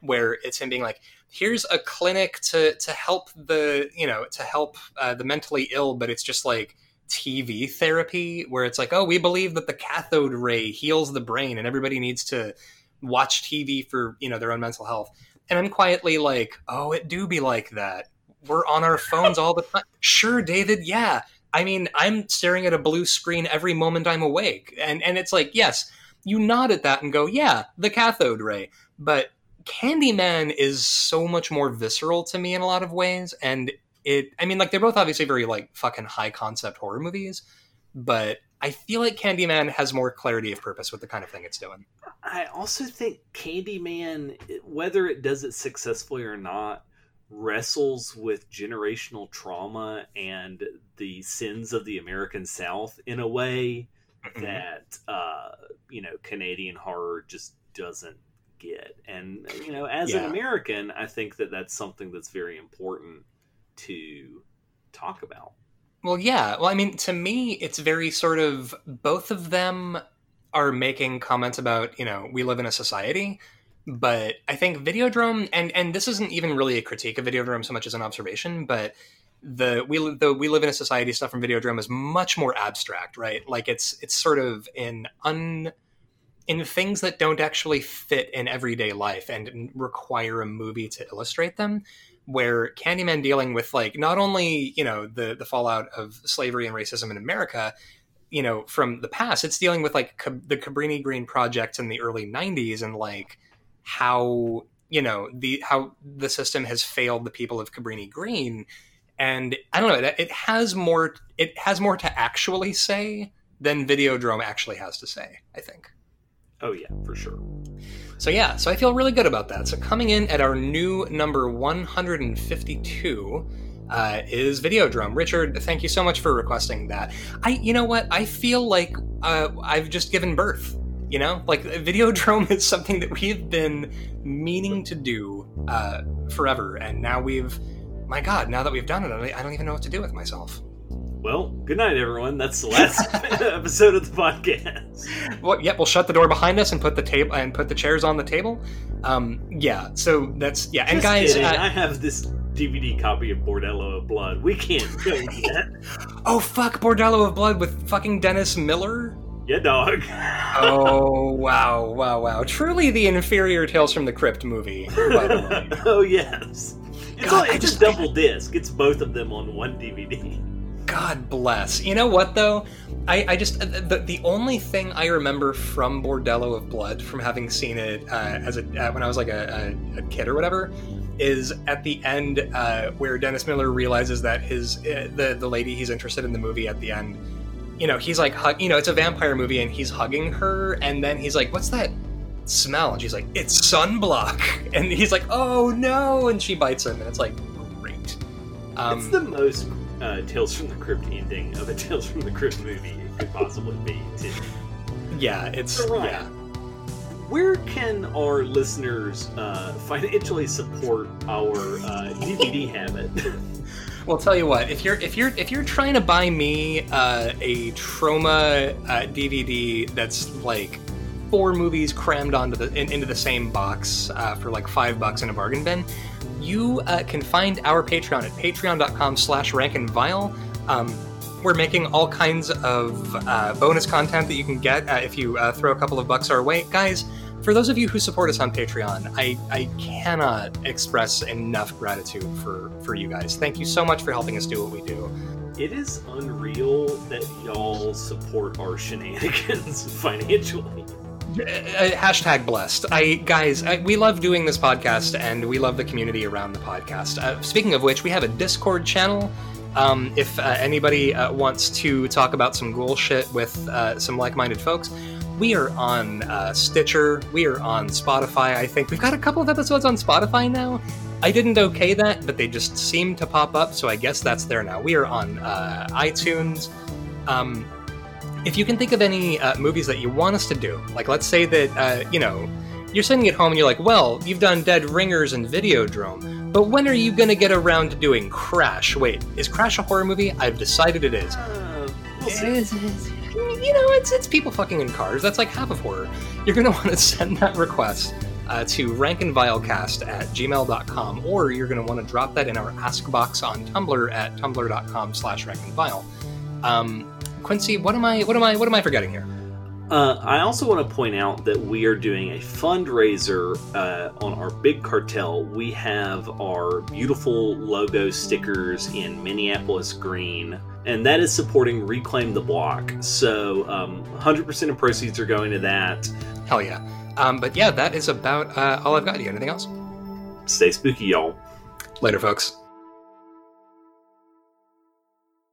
[0.00, 4.42] where it's him being like, "Here's a clinic to to help the you know to
[4.42, 6.76] help uh, the mentally ill," but it's just like
[7.08, 11.58] TV therapy where it's like, oh, we believe that the cathode ray heals the brain
[11.58, 12.54] and everybody needs to
[13.02, 15.10] watch TV for, you know, their own mental health.
[15.48, 18.08] And I'm quietly like, oh, it do be like that.
[18.46, 19.82] We're on our phones all the time.
[20.00, 21.22] Sure, David, yeah.
[21.52, 24.78] I mean, I'm staring at a blue screen every moment I'm awake.
[24.80, 25.90] And and it's like, yes,
[26.22, 28.70] you nod at that and go, yeah, the cathode ray.
[28.98, 29.30] But
[29.64, 33.72] Candyman is so much more visceral to me in a lot of ways and
[34.06, 37.42] it i mean like they're both obviously very like fucking high concept horror movies
[37.94, 41.44] but i feel like candyman has more clarity of purpose with the kind of thing
[41.44, 41.84] it's doing.
[42.26, 46.84] I also think Candyman, whether it does it successfully or not,
[47.30, 50.62] wrestles with generational trauma and
[50.96, 53.88] the sins of the American South in a way
[54.40, 55.50] that uh,
[55.88, 58.16] you know Canadian horror just doesn't
[58.58, 58.96] get.
[59.06, 63.24] And you know, as an American, I think that that's something that's very important
[63.76, 64.42] to
[64.92, 65.52] talk about.
[66.02, 66.56] well yeah.
[66.56, 69.98] Well i mean to me it's very sort of both of them
[70.54, 73.40] are making comments about you know we live in a society
[73.86, 77.72] but i think videodrome and and this isn't even really a critique of videodrome so
[77.72, 78.94] much as an observation but
[79.42, 83.16] the we the we live in a society stuff from videodrome is much more abstract
[83.16, 83.48] right?
[83.48, 85.72] Like it's it's sort of in un
[86.46, 91.56] in things that don't actually fit in everyday life and require a movie to illustrate
[91.56, 91.82] them
[92.26, 96.74] where candyman dealing with like not only you know the the fallout of slavery and
[96.74, 97.72] racism in america
[98.30, 102.00] you know from the past it's dealing with like the cabrini green project in the
[102.00, 103.38] early 90s and like
[103.82, 108.66] how you know the how the system has failed the people of cabrini green
[109.18, 114.42] and i don't know it has more it has more to actually say than videodrome
[114.42, 115.90] actually has to say i think
[116.62, 117.38] Oh yeah, for sure.
[118.18, 119.68] So yeah, so I feel really good about that.
[119.68, 123.50] So coming in at our new number 152
[123.90, 125.14] uh, is Videodrome.
[125.14, 127.12] Richard, thank you so much for requesting that.
[127.42, 128.06] I, you know what?
[128.10, 130.76] I feel like uh, I've just given birth.
[131.08, 133.92] You know, like Videodrome is something that we've been
[134.24, 137.58] meaning to do uh, forever, and now we've.
[138.08, 138.48] My God!
[138.48, 140.62] Now that we've done it, I don't even know what to do with myself.
[141.26, 142.38] Well, good night, everyone.
[142.38, 143.12] That's the last
[143.42, 145.42] episode of the podcast.
[145.42, 147.74] Well, yep, we'll shut the door behind us and put the table and put the
[147.74, 148.62] chairs on the table.
[149.02, 151.44] Um, yeah, so that's yeah, and Just guys, kidding.
[151.44, 154.40] uh, I have this DVD copy of Bordello of Blood.
[154.40, 155.64] We can't go yet.
[156.24, 159.18] Oh fuck, Bordello of Blood with fucking Dennis Miller.
[159.48, 160.04] yeah, dog.
[160.60, 162.44] Oh wow, wow, wow!
[162.44, 164.86] Truly the inferior Tales from the Crypt movie.
[164.90, 165.78] By the way.
[165.86, 166.76] oh yes.
[167.18, 168.54] It's, God, all, I it's just- a double disc.
[168.54, 170.40] It's both of them on one DVD.
[170.86, 171.84] God bless.
[171.84, 172.64] You know what though?
[173.08, 177.50] I, I just the, the only thing I remember from Bordello of Blood, from having
[177.50, 180.34] seen it uh, as a uh, when I was like a, a, a kid or
[180.34, 180.72] whatever,
[181.18, 185.74] is at the end uh, where Dennis Miller realizes that his uh, the the lady
[185.74, 187.16] he's interested in the movie at the end,
[187.78, 190.74] you know, he's like hug, you know, it's a vampire movie and he's hugging her,
[190.82, 191.90] and then he's like, "What's that?"
[192.48, 196.92] smell and she's like it's sunblock and he's like oh no and she bites him
[197.00, 197.34] and it's like
[197.80, 198.16] great
[198.76, 199.68] um, it's the most
[200.00, 203.32] uh, Tales from the Crypt ending of a Tales from the Crypt movie it could
[203.32, 204.00] possibly be.
[204.18, 204.32] Too.
[205.18, 206.10] yeah it's Right.
[206.12, 206.22] yeah
[207.28, 213.10] Where can our listeners uh, financially support our uh, DVD habit?
[214.06, 217.32] Well, tell you what, if you're if you're if you're trying to buy me uh,
[217.40, 220.78] a trauma uh, DVD that's like
[221.30, 225.22] four movies crammed onto the in, into the same box uh, for like five bucks
[225.22, 225.84] in a bargain bin,
[226.40, 230.34] you uh, can find our Patreon at patreon.com/slash rank and vile.
[230.68, 230.94] Um,
[231.42, 235.38] we're making all kinds of uh, bonus content that you can get uh, if you
[235.38, 237.04] uh, throw a couple of bucks our way, guys.
[237.42, 242.26] For those of you who support us on Patreon, I, I cannot express enough gratitude
[242.42, 243.36] for, for you guys.
[243.36, 245.08] Thank you so much for helping us do what we do.
[245.56, 250.84] it is unreal that y'all support our shenanigans financially.
[251.40, 252.86] Uh, hashtag blessed.
[252.90, 256.60] I guys, I, we love doing this podcast, and we love the community around the
[256.60, 257.18] podcast.
[257.18, 259.30] Uh, speaking of which, we have a Discord channel.
[259.74, 264.16] Um, if uh, anybody uh, wants to talk about some ghoul shit with uh, some
[264.16, 264.90] like-minded folks,
[265.38, 267.20] we are on uh, Stitcher.
[267.32, 268.56] We are on Spotify.
[268.56, 270.80] I think we've got a couple of episodes on Spotify now.
[271.22, 274.44] I didn't okay that, but they just seem to pop up, so I guess that's
[274.44, 274.80] there now.
[274.80, 276.70] We are on uh, iTunes.
[277.26, 277.66] Um,
[278.46, 281.08] if you can think of any uh, movies that you want us to do, like
[281.08, 282.48] let's say that uh, you know
[282.92, 286.68] you're sitting at home and you're like, well, you've done Dead Ringers and Videodrome, but
[286.68, 288.96] when are you going to get around to doing Crash?
[288.96, 290.32] Wait, is Crash a horror movie?
[290.32, 291.34] I've decided it is.
[291.36, 291.88] Uh,
[292.20, 292.46] we'll It see.
[292.46, 295.20] is- it's- you know, it's it's people fucking in cars.
[295.20, 296.08] That's like half of horror.
[296.46, 298.14] You're gonna want to send that request
[298.48, 303.10] uh, to rankandvilecast at gmail.com, or you're gonna want to drop that in our ask
[303.10, 306.02] box on Tumblr at tumblr.com slash rankandvile.
[306.64, 307.12] Um,
[307.46, 309.24] Quincy, what am I what am I what am I forgetting here?
[309.88, 314.34] Uh, I also want to point out that we are doing a fundraiser uh, on
[314.34, 315.44] our big cartel.
[315.44, 322.40] We have our beautiful logo stickers in Minneapolis green, and that is supporting Reclaim the
[322.40, 322.92] Block.
[322.98, 326.10] So um, 100% of proceeds are going to that.
[326.48, 326.84] Hell yeah.
[327.16, 329.20] Um, but yeah, that is about uh, all I've got.
[329.20, 329.68] You got anything else?
[330.46, 331.36] Stay spooky, y'all.
[332.02, 332.56] Later, folks.